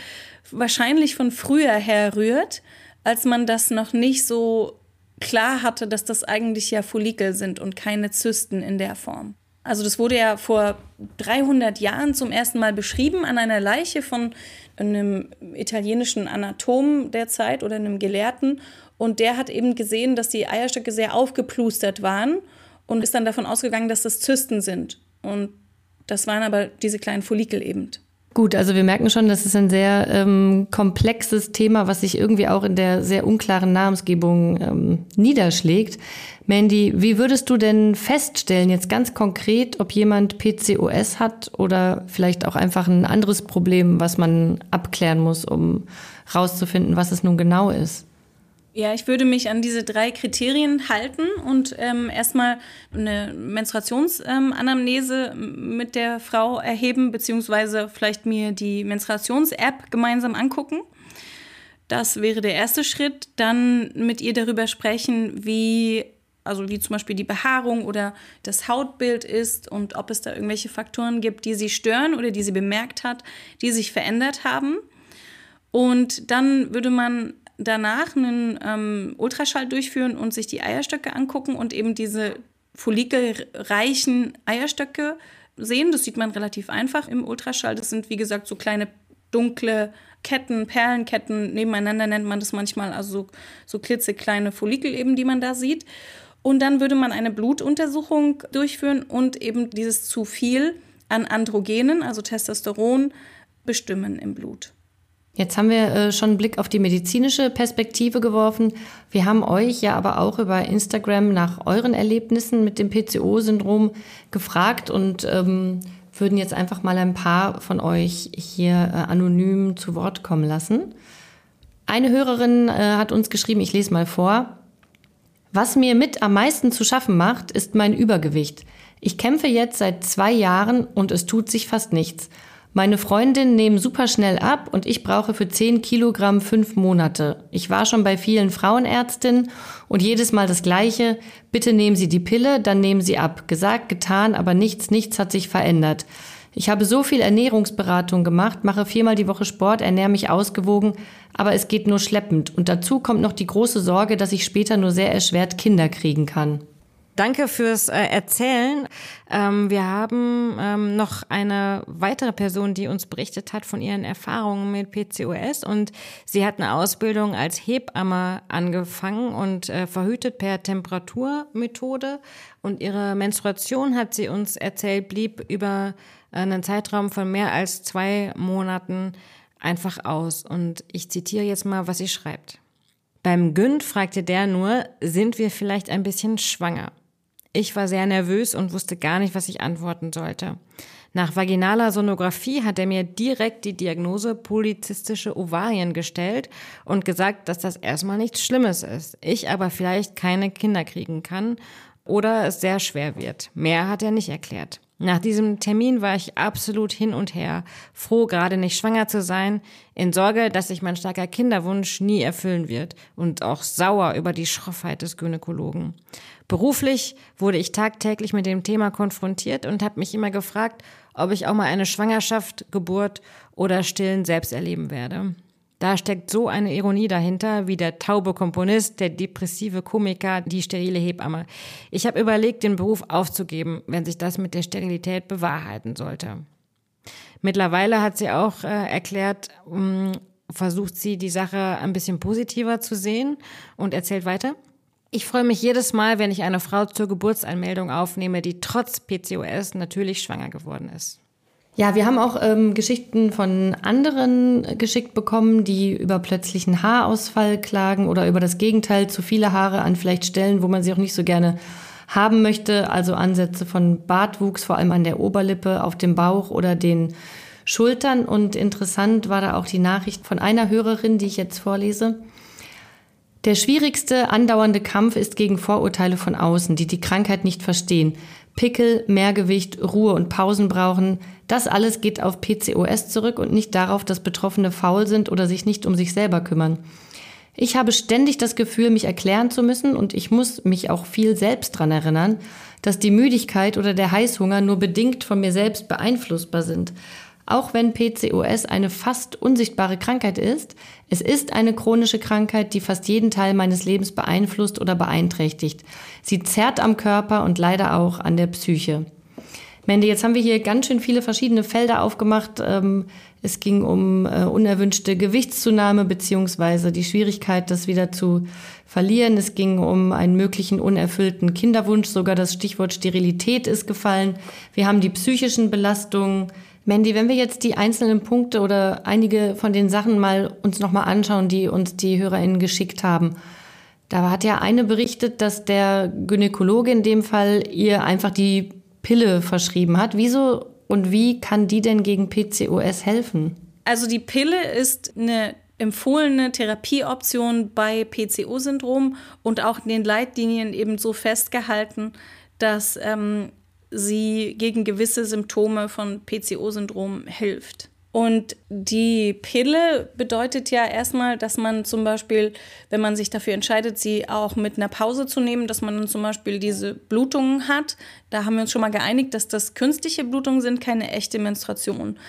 wahrscheinlich 0.52 1.16
von 1.16 1.32
früher 1.32 1.74
her 1.74 2.16
rührt, 2.16 2.62
als 3.04 3.24
man 3.24 3.46
das 3.46 3.72
noch 3.72 3.94
nicht 3.94 4.28
so 4.28 4.80
klar 5.20 5.62
hatte, 5.62 5.88
dass 5.88 6.05
das 6.05 6.24
eigentlich 6.24 6.72
ja 6.72 6.82
Follikel 6.82 7.34
sind 7.34 7.60
und 7.60 7.75
keine 7.75 8.12
Zysten 8.12 8.62
in 8.62 8.77
der 8.77 8.96
Form. 8.96 9.36
Also 9.63 9.84
das 9.84 9.98
wurde 9.98 10.17
ja 10.17 10.36
vor 10.36 10.77
300 11.17 11.79
Jahren 11.79 12.13
zum 12.13 12.32
ersten 12.32 12.60
Mal 12.60 12.74
beschrieben 12.74 13.24
an 13.24 13.38
einer 13.38 13.62
Leiche 13.62 14.01
von 14.01 14.34
einem 14.75 15.29
italienischen 15.53 16.27
Anatomen 16.27 17.12
der 17.12 17.27
Zeit 17.29 17.63
oder 17.63 17.77
einem 17.77 17.98
Gelehrten. 17.98 18.62
Und 18.98 19.20
der 19.20 19.38
hat 19.38 19.50
eben 19.50 19.75
gesehen, 19.75 20.15
dass 20.15 20.29
die 20.29 20.48
Eierstöcke 20.48 20.91
sehr 20.91 21.13
aufgeplustert 21.13 22.01
waren 22.01 22.39
und 22.88 23.03
ist 23.03 23.13
dann 23.13 23.25
davon 23.25 23.46
ausgegangen, 23.46 23.88
dass 23.88 24.01
das 24.01 24.20
Zysten 24.20 24.60
sind. 24.60 25.00
Und 25.22 25.50
das 26.08 26.27
waren 26.27 26.43
aber 26.43 26.67
diese 26.67 27.00
kleinen 27.00 27.22
Follikel 27.22 27.62
eben. 27.62 27.91
Gut, 28.34 28.56
also 28.56 28.74
wir 28.74 28.84
merken 28.84 29.12
schon, 29.12 29.28
das 29.28 29.46
ist 29.46 29.56
ein 29.56 29.70
sehr 29.70 30.08
ähm, 30.10 30.68
komplexes 30.72 31.52
Thema, 31.52 31.86
was 31.86 32.02
sich 32.02 32.18
irgendwie 32.18 32.48
auch 32.48 32.63
in 32.63 32.75
der 32.75 33.04
sehr 33.04 33.28
unklaren 33.28 33.74
Namensgebung 33.74 34.60
ähm, 34.60 35.06
niederschlägt. 35.16 36.00
Mandy, 36.48 36.94
wie 36.96 37.20
würdest 37.20 37.50
du 37.52 37.58
denn 37.58 37.94
feststellen, 37.94 38.72
jetzt 38.72 38.90
ganz 38.90 39.13
konkret, 39.13 39.80
ob 39.80 39.92
jemand 39.92 40.40
PCOS 40.40 41.20
hat 41.20 41.52
oder 41.58 42.06
vielleicht 42.08 42.48
auch 42.48 42.56
einfach 42.56 42.88
ein 42.88 43.06
anderes 43.06 43.44
Problem, 43.44 44.00
was 44.00 44.18
man 44.18 44.60
abklären 44.72 45.20
muss, 45.20 45.46
um 45.46 45.84
rauszufinden, 46.34 46.96
was 46.96 47.12
es 47.12 47.24
nun 47.24 47.38
genau 47.38 47.70
ist? 47.70 48.08
Ja, 48.75 48.92
ich 48.96 49.08
würde 49.08 49.24
mich 49.24 49.51
an 49.51 49.62
diese 49.62 49.84
drei 49.84 50.10
Kriterien 50.10 50.89
halten 50.89 51.27
und 51.46 51.75
ähm, 51.77 52.10
erstmal 52.10 52.58
eine 52.92 53.32
Menstruationsanamnese 53.32 55.32
ähm, 55.34 55.77
mit 55.77 55.94
der 55.94 56.20
Frau 56.20 56.60
erheben, 56.60 57.12
beziehungsweise 57.12 57.88
vielleicht 57.88 58.25
mir 58.25 58.51
die 58.51 58.84
Menstruations-App 58.84 59.92
gemeinsam 59.92 60.34
angucken. 60.34 60.82
Das 61.88 62.20
wäre 62.20 62.42
der 62.42 62.56
erste 62.56 62.84
Schritt. 62.84 63.30
Dann 63.36 63.92
mit 63.94 64.22
ihr 64.22 64.34
darüber 64.34 64.65
sprechen, 64.65 65.46
wie, 65.46 66.06
also 66.44 66.68
wie 66.68 66.80
zum 66.80 66.96
Beispiel 66.96 67.15
die 67.15 67.24
Behaarung 67.24 67.86
oder 67.86 68.15
das 68.42 68.68
Hautbild 68.68 69.24
ist 69.24 69.72
und 69.72 69.96
ob 69.96 70.10
es 70.10 70.22
da 70.22 70.34
irgendwelche 70.34 70.70
Faktoren 70.70 71.22
gibt, 71.22 71.46
die 71.46 71.53
sie 71.53 71.70
stören 71.70 72.15
oder 72.15 72.32
die 72.32 72.42
sie 72.42 72.51
bemerkt 72.51 73.03
hat, 73.03 73.24
die 73.62 73.72
sich 73.72 73.92
verändert 73.92 74.44
haben. 74.44 74.77
Und 75.70 76.32
dann 76.32 76.74
würde 76.74 76.89
man 76.89 77.36
danach 77.57 78.15
einen 78.15 78.60
ähm, 78.63 79.15
Ultraschall 79.17 79.67
durchführen 79.67 80.17
und 80.17 80.33
sich 80.33 80.48
die 80.48 80.62
Eierstöcke 80.62 81.15
angucken 81.15 81.55
und 81.55 81.74
eben 81.74 81.95
diese 81.95 82.36
follikelreichen 82.75 84.38
Eierstöcke 84.45 85.17
sehen. 85.57 85.91
Das 85.91 86.03
sieht 86.03 86.17
man 86.17 86.31
relativ 86.31 86.69
einfach 86.69 87.07
im 87.07 87.27
Ultraschall. 87.27 87.75
Das 87.75 87.89
sind, 87.89 88.10
wie 88.10 88.15
gesagt, 88.15 88.48
so 88.48 88.55
kleine 88.55 88.88
dunkle 89.31 89.93
Ketten, 90.24 90.67
Perlenketten 90.67 91.53
nebeneinander 91.53 92.07
nennt 92.07 92.25
man 92.25 92.39
das 92.39 92.53
manchmal, 92.53 92.93
also 92.93 93.12
so, 93.12 93.27
so 93.65 93.79
klitzekleine 93.79 94.51
Follikel 94.51 94.93
eben, 94.93 95.15
die 95.15 95.25
man 95.25 95.41
da 95.41 95.53
sieht. 95.53 95.86
Und 96.41 96.60
dann 96.60 96.79
würde 96.79 96.95
man 96.95 97.12
eine 97.12 97.31
Blutuntersuchung 97.31 98.43
durchführen 98.51 99.03
und 99.03 99.41
eben 99.41 99.69
dieses 99.69 100.05
zu 100.05 100.25
viel 100.25 100.75
an 101.10 101.25
Androgenen, 101.25 102.03
also 102.03 102.22
Testosteron, 102.22 103.13
bestimmen 103.65 104.17
im 104.17 104.33
Blut. 104.33 104.74
Jetzt 105.36 105.58
haben 105.58 105.72
wir 105.72 105.88
äh, 105.88 106.12
schon 106.12 106.32
einen 106.32 106.38
Blick 106.38 106.60
auf 106.60 106.70
die 106.70 106.78
medizinische 106.78 107.50
Perspektive 107.50 108.22
geworfen. 108.22 108.74
Wir 109.10 109.25
haben 109.25 109.44
euch 109.44 109.82
ja 109.82 109.96
aber 109.96 110.20
auch 110.20 110.38
über 110.38 110.63
Instagram 110.63 111.34
nach 111.34 111.66
euren 111.66 111.96
Erlebnissen 111.96 112.63
mit 112.63 112.78
dem 112.78 112.92
PCO-Syndrom 112.92 113.92
gefragt 114.30 114.92
und 114.92 115.28
ähm, 115.28 115.80
würden 116.16 116.38
jetzt 116.38 116.54
einfach 116.54 116.84
mal 116.84 117.00
ein 117.00 117.16
paar 117.16 117.62
von 117.62 117.80
euch 117.80 118.30
hier 118.36 118.92
äh, 118.94 119.12
anonym 119.12 119.75
zu 119.75 119.96
Wort 119.96 120.22
kommen 120.22 120.44
lassen. 120.44 120.94
Eine 121.88 122.12
Hörerin 122.12 122.70
äh, 122.70 122.72
hat 122.72 123.12
uns 123.12 123.32
geschrieben, 123.32 123.60
ich 123.60 123.74
lese 123.74 123.92
mal 123.92 124.06
vor. 124.06 124.60
Was 125.52 125.75
mir 125.75 125.96
mit 125.96 126.22
am 126.22 126.34
meisten 126.34 126.72
zu 126.72 126.84
schaffen 126.84 127.18
macht, 127.18 127.50
ist 127.50 127.74
mein 127.74 127.94
Übergewicht. 127.94 128.66
Ich 129.02 129.18
kämpfe 129.18 129.48
jetzt 129.48 129.80
seit 129.80 130.04
zwei 130.04 130.32
Jahren 130.32 130.86
und 130.86 131.12
es 131.12 131.25
tut 131.25 131.50
sich 131.50 131.68
fast 131.68 131.92
nichts. 131.92 132.30
Meine 132.75 132.98
Freundinnen 132.98 133.56
nehmen 133.56 133.77
super 133.77 134.08
schnell 134.08 134.39
ab 134.39 134.70
und 134.72 134.88
ich 134.88 135.03
brauche 135.03 135.36
für 135.36 135.48
10 135.48 135.84
Kilogramm 135.84 136.42
fünf 136.42 136.75
Monate. 136.75 137.44
Ich 137.51 137.70
war 137.70 137.86
schon 137.86 138.03
bei 138.03 138.18
vielen 138.18 138.50
Frauenärztinnen 138.50 139.51
und 139.88 140.01
jedes 140.01 140.32
Mal 140.32 140.48
das 140.48 140.63
Gleiche. 140.63 141.20
Bitte 141.51 141.72
nehmen 141.72 141.96
Sie 141.96 142.10
die 142.10 142.20
Pille, 142.20 142.60
dann 142.60 142.80
nehmen 142.80 143.01
Sie 143.01 143.20
ab. 143.20 143.48
Gesagt, 143.48 143.89
getan, 143.89 144.34
aber 144.34 144.56
nichts, 144.56 144.89
nichts 144.89 145.20
hat 145.20 145.32
sich 145.32 145.50
verändert. 145.50 146.08
Ich 146.56 146.68
habe 146.68 146.86
so 146.86 147.03
viel 147.03 147.22
Ernährungsberatung 147.22 148.24
gemacht, 148.24 148.63
mache 148.63 148.88
viermal 148.88 149.15
die 149.15 149.27
Woche 149.27 149.46
Sport, 149.46 149.82
ernähre 149.82 150.10
mich 150.10 150.32
ausgewogen, 150.32 150.94
aber 151.32 151.53
es 151.53 151.68
geht 151.68 151.86
nur 151.88 152.00
schleppend. 152.00 152.58
Und 152.58 152.70
dazu 152.70 153.00
kommt 153.00 153.22
noch 153.22 153.34
die 153.34 153.48
große 153.48 153.82
Sorge, 153.82 154.18
dass 154.18 154.32
ich 154.32 154.44
später 154.44 154.77
nur 154.77 154.92
sehr 154.92 155.13
erschwert 155.13 155.60
Kinder 155.60 155.89
kriegen 155.89 156.25
kann. 156.25 156.62
Danke 157.15 157.48
fürs 157.48 157.89
äh, 157.89 158.05
Erzählen. 158.05 158.88
Ähm, 159.29 159.70
wir 159.70 159.84
haben 159.84 160.58
ähm, 160.60 160.96
noch 160.96 161.22
eine 161.29 161.84
weitere 161.86 162.32
Person, 162.32 162.74
die 162.74 162.88
uns 162.88 163.05
berichtet 163.05 163.53
hat 163.53 163.67
von 163.67 163.82
ihren 163.82 164.03
Erfahrungen 164.03 164.72
mit 164.72 164.91
PCOS 164.91 165.63
und 165.63 165.91
sie 166.25 166.43
hat 166.43 166.58
eine 166.58 166.74
Ausbildung 166.74 167.36
als 167.36 167.58
Hebamme 167.58 168.41
angefangen 168.48 169.36
und 169.36 169.70
äh, 169.70 169.86
verhütet 169.86 170.39
per 170.39 170.63
Temperaturmethode 170.63 172.20
und 172.63 172.82
ihre 172.82 173.13
Menstruation, 173.13 173.96
hat 173.96 174.15
sie 174.15 174.27
uns 174.27 174.55
erzählt, 174.55 175.10
blieb 175.10 175.46
über 175.50 175.93
einen 176.32 176.63
Zeitraum 176.63 177.12
von 177.12 177.32
mehr 177.32 177.51
als 177.51 177.84
zwei 177.84 178.34
Monaten 178.36 179.13
einfach 179.60 180.03
aus. 180.03 180.43
Und 180.43 180.84
ich 180.91 181.12
zitiere 181.12 181.46
jetzt 181.46 181.65
mal, 181.65 181.88
was 181.88 182.00
sie 182.00 182.08
schreibt. 182.08 182.60
Beim 183.22 183.53
Günd 183.53 183.84
fragte 183.84 184.24
der 184.24 184.48
nur, 184.48 184.86
sind 185.00 185.38
wir 185.38 185.51
vielleicht 185.51 185.89
ein 185.89 186.01
bisschen 186.01 186.39
schwanger? 186.39 186.91
Ich 187.53 187.75
war 187.75 187.88
sehr 187.88 188.07
nervös 188.07 188.55
und 188.55 188.74
wusste 188.74 188.98
gar 188.98 189.19
nicht, 189.19 189.36
was 189.36 189.48
ich 189.48 189.62
antworten 189.62 190.12
sollte. 190.12 190.57
Nach 191.13 191.36
vaginaler 191.36 191.91
Sonographie 191.91 192.63
hat 192.63 192.79
er 192.79 192.88
mir 192.88 193.03
direkt 193.03 193.65
die 193.65 193.77
Diagnose 193.77 194.33
polizistische 194.33 195.38
Ovarien 195.38 195.93
gestellt 195.93 196.50
und 196.86 197.05
gesagt, 197.05 197.48
dass 197.48 197.60
das 197.60 197.75
erstmal 197.75 198.17
nichts 198.17 198.43
Schlimmes 198.43 198.81
ist. 198.81 199.19
Ich 199.22 199.50
aber 199.50 199.69
vielleicht 199.69 200.15
keine 200.15 200.50
Kinder 200.50 200.83
kriegen 200.83 201.22
kann 201.22 201.57
oder 202.03 202.48
es 202.48 202.62
sehr 202.62 202.79
schwer 202.79 203.15
wird. 203.15 203.51
Mehr 203.53 203.88
hat 203.88 204.01
er 204.01 204.10
nicht 204.10 204.29
erklärt. 204.29 204.81
Nach 205.00 205.20
diesem 205.20 205.60
Termin 205.60 206.02
war 206.02 206.16
ich 206.16 206.38
absolut 206.38 206.94
hin 206.94 207.14
und 207.14 207.34
her, 207.34 207.64
froh 207.94 208.26
gerade 208.26 208.58
nicht 208.58 208.78
schwanger 208.78 209.08
zu 209.08 209.22
sein, 209.22 209.62
in 209.96 210.14
Sorge, 210.14 210.50
dass 210.50 210.68
sich 210.68 210.82
mein 210.82 210.96
starker 210.96 211.28
Kinderwunsch 211.28 212.00
nie 212.00 212.22
erfüllen 212.22 212.68
wird 212.68 212.96
und 213.16 213.42
auch 213.42 213.64
sauer 213.64 214.14
über 214.14 214.34
die 214.34 214.46
Schroffheit 214.46 215.02
des 215.02 215.18
Gynäkologen. 215.18 215.96
Beruflich 216.48 217.16
wurde 217.38 217.58
ich 217.58 217.72
tagtäglich 217.72 218.34
mit 218.34 218.46
dem 218.46 218.64
Thema 218.64 218.92
konfrontiert 218.92 219.66
und 219.66 219.82
habe 219.82 220.00
mich 220.00 220.14
immer 220.14 220.32
gefragt, 220.32 220.84
ob 221.14 221.32
ich 221.32 221.48
auch 221.48 221.54
mal 221.54 221.66
eine 221.66 221.86
Schwangerschaft, 221.86 222.66
Geburt 222.72 223.22
oder 223.56 223.84
Stillen 223.84 224.26
selbst 224.26 224.54
erleben 224.54 224.92
werde. 224.92 225.36
Da 225.80 225.98
steckt 225.98 226.32
so 226.32 226.48
eine 226.48 226.74
Ironie 226.74 227.08
dahinter, 227.08 227.68
wie 227.68 227.75
der 227.75 228.00
taube 228.00 228.34
Komponist, 228.34 229.00
der 229.00 229.10
depressive 229.10 229.82
Komiker, 229.82 230.42
die 230.42 230.62
sterile 230.62 231.00
Hebamme. 231.00 231.46
Ich 231.92 232.08
habe 232.08 232.20
überlegt, 232.20 232.63
den 232.63 232.77
Beruf 232.77 233.03
aufzugeben, 233.10 233.82
wenn 233.88 234.06
sich 234.06 234.18
das 234.18 234.38
mit 234.38 234.53
der 234.53 234.63
Sterilität 234.63 235.27
bewahrheiten 235.27 235.96
sollte. 235.96 236.38
Mittlerweile 237.42 238.01
hat 238.01 238.18
sie 238.18 238.30
auch 238.30 238.63
äh, 238.63 238.68
erklärt, 238.68 239.50
mh, 239.70 239.80
mm, 239.80 240.12
versucht 240.50 240.96
sie 240.96 241.18
die 241.18 241.30
Sache 241.30 241.58
ein 241.58 241.94
bisschen 241.94 242.20
positiver 242.20 242.80
zu 242.80 242.96
sehen 242.96 243.38
und 243.75 243.94
erzählt 243.94 244.25
weiter. 244.25 244.56
Ich 245.12 245.25
freue 245.25 245.44
mich 245.44 245.62
jedes 245.62 245.94
Mal, 245.94 246.18
wenn 246.18 246.32
ich 246.32 246.44
eine 246.44 246.60
Frau 246.60 246.86
zur 246.86 247.08
Geburtsanmeldung 247.08 247.92
aufnehme, 247.92 248.42
die 248.42 248.62
trotz 248.62 249.00
PCOS 249.00 249.75
natürlich 249.75 250.22
schwanger 250.22 250.50
geworden 250.50 250.89
ist. 250.89 251.23
Ja, 251.75 251.96
wir 251.96 252.06
haben 252.06 252.20
auch 252.20 252.38
ähm, 252.39 252.75
Geschichten 252.75 253.32
von 253.32 253.75
anderen 253.82 254.77
geschickt 254.77 255.15
bekommen, 255.15 255.63
die 255.63 255.96
über 255.96 256.20
plötzlichen 256.20 256.84
Haarausfall 256.84 257.60
klagen 257.60 258.08
oder 258.08 258.27
über 258.27 258.39
das 258.39 258.60
Gegenteil, 258.60 259.10
zu 259.10 259.24
viele 259.24 259.53
Haare 259.53 259.82
an 259.82 259.96
vielleicht 259.96 260.24
Stellen, 260.25 260.62
wo 260.62 260.68
man 260.68 260.84
sie 260.84 260.94
auch 260.94 260.98
nicht 260.98 261.15
so 261.15 261.24
gerne 261.24 261.58
haben 262.08 262.44
möchte. 262.44 262.92
Also 262.92 263.15
Ansätze 263.15 263.65
von 263.65 264.06
Bartwuchs, 264.06 264.63
vor 264.63 264.77
allem 264.77 264.92
an 264.92 265.03
der 265.03 265.20
Oberlippe, 265.20 265.84
auf 265.84 265.98
dem 265.98 266.13
Bauch 266.13 266.51
oder 266.51 266.75
den 266.75 267.15
Schultern. 267.65 268.25
Und 268.25 268.56
interessant 268.56 269.27
war 269.27 269.42
da 269.42 269.56
auch 269.56 269.65
die 269.65 269.80
Nachricht 269.80 270.27
von 270.27 270.38
einer 270.38 270.70
Hörerin, 270.70 271.18
die 271.18 271.25
ich 271.25 271.38
jetzt 271.38 271.58
vorlese. 271.58 272.20
Der 273.46 273.56
schwierigste 273.56 274.30
andauernde 274.30 274.80
Kampf 274.80 275.15
ist 275.15 275.36
gegen 275.36 275.58
Vorurteile 275.58 276.18
von 276.18 276.36
außen, 276.36 276.75
die 276.75 276.88
die 276.88 277.01
Krankheit 277.01 277.44
nicht 277.44 277.62
verstehen. 277.62 278.13
Pickel, 278.55 279.03
Mehrgewicht, 279.07 279.81
Ruhe 279.81 280.13
und 280.13 280.29
Pausen 280.29 280.67
brauchen, 280.67 281.19
das 281.48 281.67
alles 281.67 282.01
geht 282.01 282.22
auf 282.22 282.39
PCOS 282.39 283.10
zurück 283.10 283.39
und 283.39 283.51
nicht 283.51 283.74
darauf, 283.75 284.05
dass 284.05 284.19
Betroffene 284.19 284.72
faul 284.72 285.07
sind 285.07 285.31
oder 285.31 285.48
sich 285.48 285.65
nicht 285.65 285.86
um 285.86 285.95
sich 285.95 286.13
selber 286.13 286.41
kümmern. 286.41 286.79
Ich 287.55 287.75
habe 287.75 287.91
ständig 287.91 288.38
das 288.38 288.55
Gefühl, 288.55 288.89
mich 288.89 289.05
erklären 289.05 289.51
zu 289.51 289.62
müssen 289.62 289.95
und 289.95 290.13
ich 290.13 290.31
muss 290.31 290.63
mich 290.65 290.89
auch 290.89 291.05
viel 291.05 291.36
selbst 291.36 291.72
dran 291.72 291.91
erinnern, 291.91 292.38
dass 292.81 293.00
die 293.00 293.12
Müdigkeit 293.12 293.77
oder 293.77 293.93
der 293.93 294.12
Heißhunger 294.12 294.62
nur 294.62 294.77
bedingt 294.77 295.24
von 295.24 295.39
mir 295.39 295.51
selbst 295.51 295.88
beeinflussbar 295.88 296.63
sind. 296.63 296.93
Auch 297.46 297.74
wenn 297.74 297.94
PCOS 297.94 298.66
eine 298.66 298.90
fast 298.90 299.42
unsichtbare 299.42 299.98
Krankheit 299.98 300.38
ist, 300.38 300.76
es 301.10 301.20
ist 301.20 301.52
eine 301.52 301.74
chronische 301.74 302.20
Krankheit, 302.20 302.74
die 302.74 302.80
fast 302.80 303.08
jeden 303.08 303.32
Teil 303.32 303.54
meines 303.54 303.84
Lebens 303.84 304.14
beeinflusst 304.14 304.80
oder 304.80 304.96
beeinträchtigt. 304.96 305.84
Sie 306.22 306.40
zerrt 306.40 306.80
am 306.80 306.96
Körper 306.96 307.44
und 307.44 307.58
leider 307.58 307.98
auch 307.98 308.20
an 308.20 308.38
der 308.38 308.48
Psyche. 308.48 309.06
Mandy, 309.86 310.08
jetzt 310.08 310.24
haben 310.24 310.34
wir 310.34 310.42
hier 310.42 310.60
ganz 310.62 310.88
schön 310.88 311.02
viele 311.02 311.22
verschiedene 311.22 311.64
Felder 311.64 312.04
aufgemacht. 312.04 312.64
Ähm, 312.66 313.06
es 313.42 313.60
ging 313.60 313.84
um 313.84 314.26
äh, 314.26 314.46
unerwünschte 314.46 315.18
Gewichtszunahme 315.18 316.06
beziehungsweise 316.06 316.94
die 316.94 317.04
Schwierigkeit, 317.04 317.70
das 317.70 317.88
wieder 317.88 318.14
zu 318.14 318.48
verlieren. 318.86 319.36
Es 319.36 319.56
ging 319.56 319.80
um 319.80 320.14
einen 320.14 320.38
möglichen 320.38 320.80
unerfüllten 320.80 321.54
Kinderwunsch. 321.54 322.08
Sogar 322.08 322.36
das 322.36 322.54
Stichwort 322.54 322.94
Sterilität 322.94 323.68
ist 323.68 323.86
gefallen. 323.86 324.36
Wir 324.74 324.88
haben 324.88 325.02
die 325.02 325.10
psychischen 325.10 325.70
Belastungen. 325.70 326.48
Mandy, 326.86 327.16
wenn 327.16 327.30
wir 327.30 327.36
jetzt 327.36 327.63
die 327.63 327.78
einzelnen 327.78 328.22
Punkte 328.22 328.60
oder 328.60 329.08
einige 329.08 329.56
von 329.56 329.72
den 329.72 329.90
Sachen 329.90 330.20
mal 330.20 330.58
uns 330.63 330.80
nochmal 330.80 331.06
anschauen, 331.06 331.48
die 331.48 331.68
uns 331.68 331.96
die 331.96 332.22
HörerInnen 332.22 332.60
geschickt 332.60 333.04
haben. 333.04 333.36
Da 334.10 334.30
hat 334.30 334.44
ja 334.44 334.60
eine 334.60 334.84
berichtet, 334.84 335.42
dass 335.42 335.66
der 335.66 336.12
Gynäkologe 336.28 336.92
in 336.92 337.04
dem 337.04 337.24
Fall 337.24 337.63
ihr 337.72 338.04
einfach 338.04 338.32
die 338.32 338.70
Pille 339.02 339.42
verschrieben 339.42 339.98
hat. 339.98 340.18
Wieso 340.18 340.68
und 340.88 341.12
wie 341.12 341.40
kann 341.40 341.68
die 341.68 341.82
denn 341.82 342.04
gegen 342.04 342.30
PCOS 342.30 343.06
helfen? 343.06 343.56
Also 343.86 344.08
die 344.08 344.20
Pille 344.20 344.72
ist 344.72 345.13
eine 345.18 345.56
empfohlene 345.78 346.52
Therapieoption 346.52 347.72
bei 347.74 348.06
PCO-Syndrom 348.06 349.16
und 349.42 349.63
auch 349.63 349.80
in 349.80 349.90
den 349.90 350.04
Leitlinien 350.04 350.74
eben 350.74 350.98
so 350.98 351.13
festgehalten, 351.13 352.13
dass 352.60 352.98
ähm, 353.02 353.50
sie 353.94 354.56
gegen 354.58 354.84
gewisse 354.84 355.26
Symptome 355.26 355.90
von 355.90 356.22
PCO-Syndrom 356.26 357.26
hilft. 357.28 357.90
Und 358.14 358.56
die 358.70 359.34
Pille 359.34 360.12
bedeutet 360.16 360.70
ja 360.70 360.86
erstmal, 360.86 361.36
dass 361.36 361.58
man 361.58 361.84
zum 361.84 362.04
Beispiel, 362.04 362.54
wenn 362.92 363.02
man 363.02 363.16
sich 363.16 363.32
dafür 363.32 363.54
entscheidet, 363.54 363.98
sie 363.98 364.30
auch 364.30 364.56
mit 364.56 364.78
einer 364.78 364.88
Pause 364.88 365.26
zu 365.26 365.40
nehmen, 365.40 365.66
dass 365.66 365.82
man 365.82 365.98
dann 365.98 366.08
zum 366.08 366.22
Beispiel 366.22 366.60
diese 366.60 366.94
Blutungen 366.94 367.68
hat. 367.68 367.98
Da 368.30 368.46
haben 368.46 368.54
wir 368.54 368.62
uns 368.62 368.72
schon 368.72 368.82
mal 368.82 368.92
geeinigt, 368.92 369.34
dass 369.34 369.48
das 369.48 369.74
künstliche 369.74 370.24
Blutungen 370.24 370.62
sind, 370.62 370.80
keine 370.80 371.10
echte 371.10 371.40
Menstruation. 371.40 372.20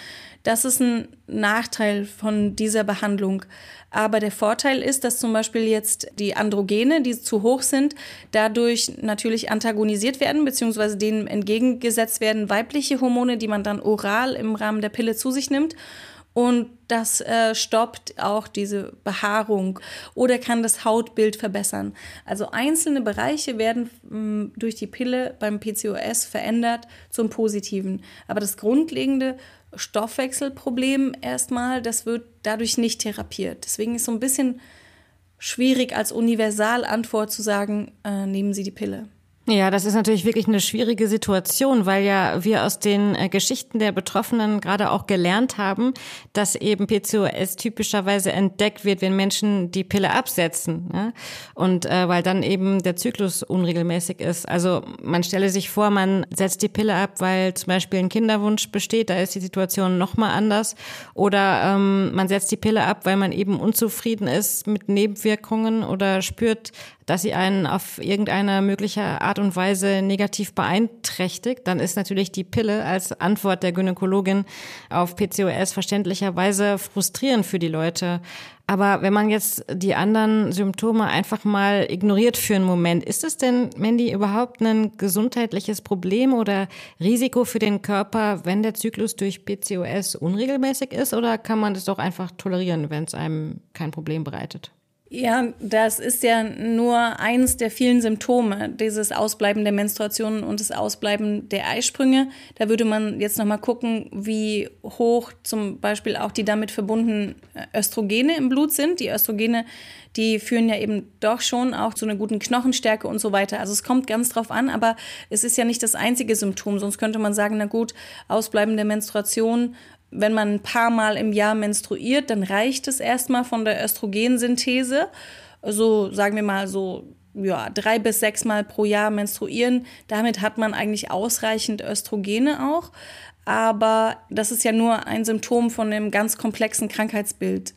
Das 0.44 0.66
ist 0.66 0.80
ein 0.80 1.08
Nachteil 1.26 2.04
von 2.04 2.54
dieser 2.54 2.84
Behandlung. 2.84 3.44
Aber 3.90 4.20
der 4.20 4.30
Vorteil 4.30 4.82
ist, 4.82 5.02
dass 5.02 5.18
zum 5.18 5.32
Beispiel 5.32 5.62
jetzt 5.62 6.08
die 6.18 6.36
Androgene, 6.36 7.00
die 7.00 7.18
zu 7.18 7.42
hoch 7.42 7.62
sind, 7.62 7.94
dadurch 8.30 8.92
natürlich 9.00 9.50
antagonisiert 9.50 10.20
werden, 10.20 10.44
beziehungsweise 10.44 10.98
denen 10.98 11.26
entgegengesetzt 11.26 12.20
werden 12.20 12.50
weibliche 12.50 13.00
Hormone, 13.00 13.38
die 13.38 13.48
man 13.48 13.62
dann 13.62 13.80
oral 13.80 14.34
im 14.34 14.54
Rahmen 14.54 14.82
der 14.82 14.90
Pille 14.90 15.16
zu 15.16 15.30
sich 15.30 15.50
nimmt. 15.50 15.76
Und 16.34 16.66
das 16.88 17.20
äh, 17.20 17.54
stoppt 17.54 18.20
auch 18.20 18.48
diese 18.48 18.92
Behaarung 19.04 19.78
oder 20.14 20.38
kann 20.38 20.64
das 20.64 20.84
Hautbild 20.84 21.36
verbessern. 21.36 21.94
Also 22.24 22.50
einzelne 22.50 23.00
Bereiche 23.00 23.56
werden 23.56 23.88
mh, 24.02 24.18
mm, 24.18 24.52
durch 24.56 24.74
die 24.74 24.88
Pille 24.88 25.36
beim 25.38 25.60
PCOS 25.60 26.24
verändert 26.24 26.88
zum 27.08 27.30
Positiven. 27.30 28.02
Aber 28.26 28.40
das 28.40 28.56
grundlegende 28.56 29.36
Stoffwechselproblem 29.76 31.14
erstmal, 31.20 31.82
das 31.82 32.06
wird 32.06 32.26
dadurch 32.42 32.78
nicht 32.78 33.00
therapiert. 33.00 33.64
Deswegen 33.64 33.94
ist 33.94 34.04
so 34.04 34.12
ein 34.12 34.20
bisschen 34.20 34.60
schwierig 35.38 35.94
als 35.96 36.12
Universalantwort 36.12 37.30
zu 37.30 37.42
sagen, 37.42 37.92
äh, 38.04 38.26
nehmen 38.26 38.54
Sie 38.54 38.62
die 38.62 38.70
Pille. 38.70 39.08
Ja, 39.46 39.70
das 39.70 39.84
ist 39.84 39.92
natürlich 39.92 40.24
wirklich 40.24 40.48
eine 40.48 40.60
schwierige 40.60 41.06
Situation, 41.06 41.84
weil 41.84 42.02
ja 42.02 42.42
wir 42.44 42.64
aus 42.64 42.78
den 42.78 43.14
äh, 43.14 43.28
Geschichten 43.28 43.78
der 43.78 43.92
Betroffenen 43.92 44.62
gerade 44.62 44.90
auch 44.90 45.07
gelernt 45.07 45.59
haben, 45.59 45.92
dass 46.33 46.54
eben 46.54 46.87
PCOS 46.87 47.57
typischerweise 47.57 48.33
entdeckt 48.33 48.87
wird, 48.87 49.02
wenn 49.02 49.14
Menschen 49.14 49.70
die 49.70 49.85
Pille 49.85 50.12
absetzen. 50.12 50.88
Ja? 50.94 51.12
Und 51.54 51.85
äh, 51.85 52.09
weil 52.09 52.22
dann 52.22 52.42
eben 52.42 52.83
der 52.83 52.96
Zyklus 52.96 53.42
unregelmäßig 53.42 54.20
ist. 54.20 54.48
Also 54.48 54.83
man 55.02 55.22
stelle 55.22 55.50
sich 55.50 55.68
vor, 55.68 55.90
man 55.90 56.24
setzt 56.35 56.62
die 56.62 56.70
Pille 56.70 56.94
ab, 56.94 57.20
weil 57.20 57.52
zum 57.52 57.66
Beispiel 57.66 57.98
ein 57.98 58.09
Kinderwunsch 58.09 58.70
besteht, 58.70 59.11
da 59.11 59.18
ist 59.18 59.35
die 59.35 59.40
Situation 59.40 59.98
nochmal 59.98 60.30
anders. 60.30 60.74
Oder 61.12 61.74
ähm, 61.74 62.14
man 62.14 62.28
setzt 62.28 62.50
die 62.50 62.57
Pille 62.57 62.83
ab, 62.85 63.04
weil 63.04 63.18
man 63.18 63.30
eben 63.30 63.61
unzufrieden 63.61 64.26
ist 64.26 64.66
mit 64.66 64.88
Nebenwirkungen 64.88 65.85
oder 65.85 66.22
spürt, 66.22 66.72
dass 67.06 67.22
sie 67.22 67.34
einen 67.34 67.66
auf 67.66 67.98
irgendeine 67.98 68.62
mögliche 68.62 69.02
Art 69.02 69.38
und 69.38 69.54
Weise 69.56 70.02
negativ 70.02 70.54
beeinträchtigt, 70.54 71.62
dann 71.64 71.80
ist 71.80 71.96
natürlich 71.96 72.32
die 72.32 72.44
Pille 72.44 72.84
als 72.84 73.18
Antwort 73.20 73.62
der 73.62 73.72
Gynäkologin 73.72 74.44
auf 74.90 75.16
PCOS 75.16 75.72
verständlicherweise 75.72 76.78
frustrierend 76.78 77.44
für 77.44 77.58
die 77.58 77.68
Leute. 77.68 78.20
Aber 78.66 79.02
wenn 79.02 79.12
man 79.12 79.28
jetzt 79.28 79.66
die 79.70 79.94
anderen 79.94 80.50
Symptome 80.50 81.04
einfach 81.04 81.44
mal 81.44 81.86
ignoriert 81.90 82.38
für 82.38 82.54
einen 82.54 82.64
Moment, 82.64 83.04
ist 83.04 83.22
es 83.22 83.36
denn, 83.36 83.68
Mandy, 83.76 84.10
überhaupt 84.10 84.62
ein 84.62 84.96
gesundheitliches 84.96 85.82
Problem 85.82 86.32
oder 86.32 86.68
Risiko 86.98 87.44
für 87.44 87.58
den 87.58 87.82
Körper, 87.82 88.46
wenn 88.46 88.62
der 88.62 88.72
Zyklus 88.72 89.16
durch 89.16 89.44
PCOS 89.44 90.14
unregelmäßig 90.14 90.92
ist? 90.92 91.12
Oder 91.12 91.36
kann 91.36 91.58
man 91.58 91.74
das 91.74 91.84
doch 91.84 91.98
einfach 91.98 92.30
tolerieren, 92.38 92.88
wenn 92.88 93.04
es 93.04 93.12
einem 93.12 93.60
kein 93.74 93.90
Problem 93.90 94.24
bereitet? 94.24 94.72
Ja, 95.16 95.53
das 95.61 96.00
ist 96.00 96.24
ja 96.24 96.42
nur 96.42 96.98
eins 97.20 97.57
der 97.57 97.70
vielen 97.70 98.03
Symptome, 98.03 98.70
dieses 98.70 99.12
Ausbleiben 99.12 99.62
der 99.62 99.72
Menstruation 99.72 100.42
und 100.42 100.59
das 100.59 100.72
Ausbleiben 100.72 101.48
der 101.50 101.68
Eisprünge. 101.68 102.31
Da 102.57 102.68
würde 102.68 102.85
man 102.85 103.20
jetzt 103.20 103.38
nochmal 103.38 103.61
gucken, 103.61 104.11
wie 104.12 104.68
hoch 104.83 105.33
zum 105.44 105.79
Beispiel 105.79 106.16
auch 106.16 106.33
die 106.33 106.44
damit 106.44 106.72
verbundenen 106.72 107.37
Östrogene 107.72 108.37
im 108.37 108.48
Blut 108.48 108.72
sind. 108.72 108.98
Die 108.98 109.09
Östrogene, 109.09 109.64
die 110.16 110.40
führen 110.40 110.68
ja 110.68 110.79
eben 110.79 111.12
doch 111.20 111.40
schon 111.40 111.74
auch 111.74 111.94
zu 111.94 112.07
einer 112.07 112.16
guten 112.16 112.40
Knochenstärke 112.40 113.07
und 113.07 113.20
so 113.20 113.31
weiter. 113.31 113.61
Also 113.61 113.72
es 113.72 113.85
kommt 113.85 114.09
ganz 114.09 114.31
drauf 114.31 114.50
an, 114.50 114.68
aber 114.68 114.96
es 115.31 115.44
ist 115.44 115.57
ja 115.57 115.64
nicht 115.64 115.85
das 115.85 115.94
einzige 115.94 116.35
Symptom. 116.35 116.81
Sonst 116.81 116.98
könnte 116.98 117.20
man 117.20 117.35
sagen, 117.35 117.57
na 117.57 117.66
gut, 117.66 117.94
Ausbleiben 118.27 118.74
der 118.74 118.85
Menstruation 118.85 119.77
wenn 120.14 120.33
man 120.33 120.55
ein 120.55 120.61
paar 120.61 120.90
Mal 120.90 121.16
im 121.16 121.33
Jahr 121.33 121.55
menstruiert, 121.55 122.31
dann 122.31 122.42
reicht 122.42 122.88
es 122.88 123.00
erstmal 123.00 123.44
von 123.44 123.64
der 123.64 123.85
Östrogensynthese. 123.85 125.09
So 125.62 126.12
sagen 126.12 126.37
wir 126.37 126.42
mal 126.42 126.68
so 126.68 127.05
ja, 127.35 127.68
drei 127.70 127.98
bis 127.98 128.20
sechs 128.20 128.44
Mal 128.44 128.64
pro 128.64 128.85
Jahr 128.85 129.11
menstruieren. 129.11 129.87
Damit 130.07 130.40
hat 130.40 130.57
man 130.57 130.72
eigentlich 130.72 131.11
ausreichend 131.11 131.83
Östrogene 131.83 132.70
auch. 132.72 132.92
Aber 133.44 134.16
das 134.31 134.53
ist 134.53 134.64
ja 134.64 134.72
nur 134.72 135.07
ein 135.07 135.24
Symptom 135.24 135.70
von 135.70 135.92
einem 135.92 136.11
ganz 136.11 136.38
komplexen 136.38 136.88
Krankheitsbild. 136.88 137.74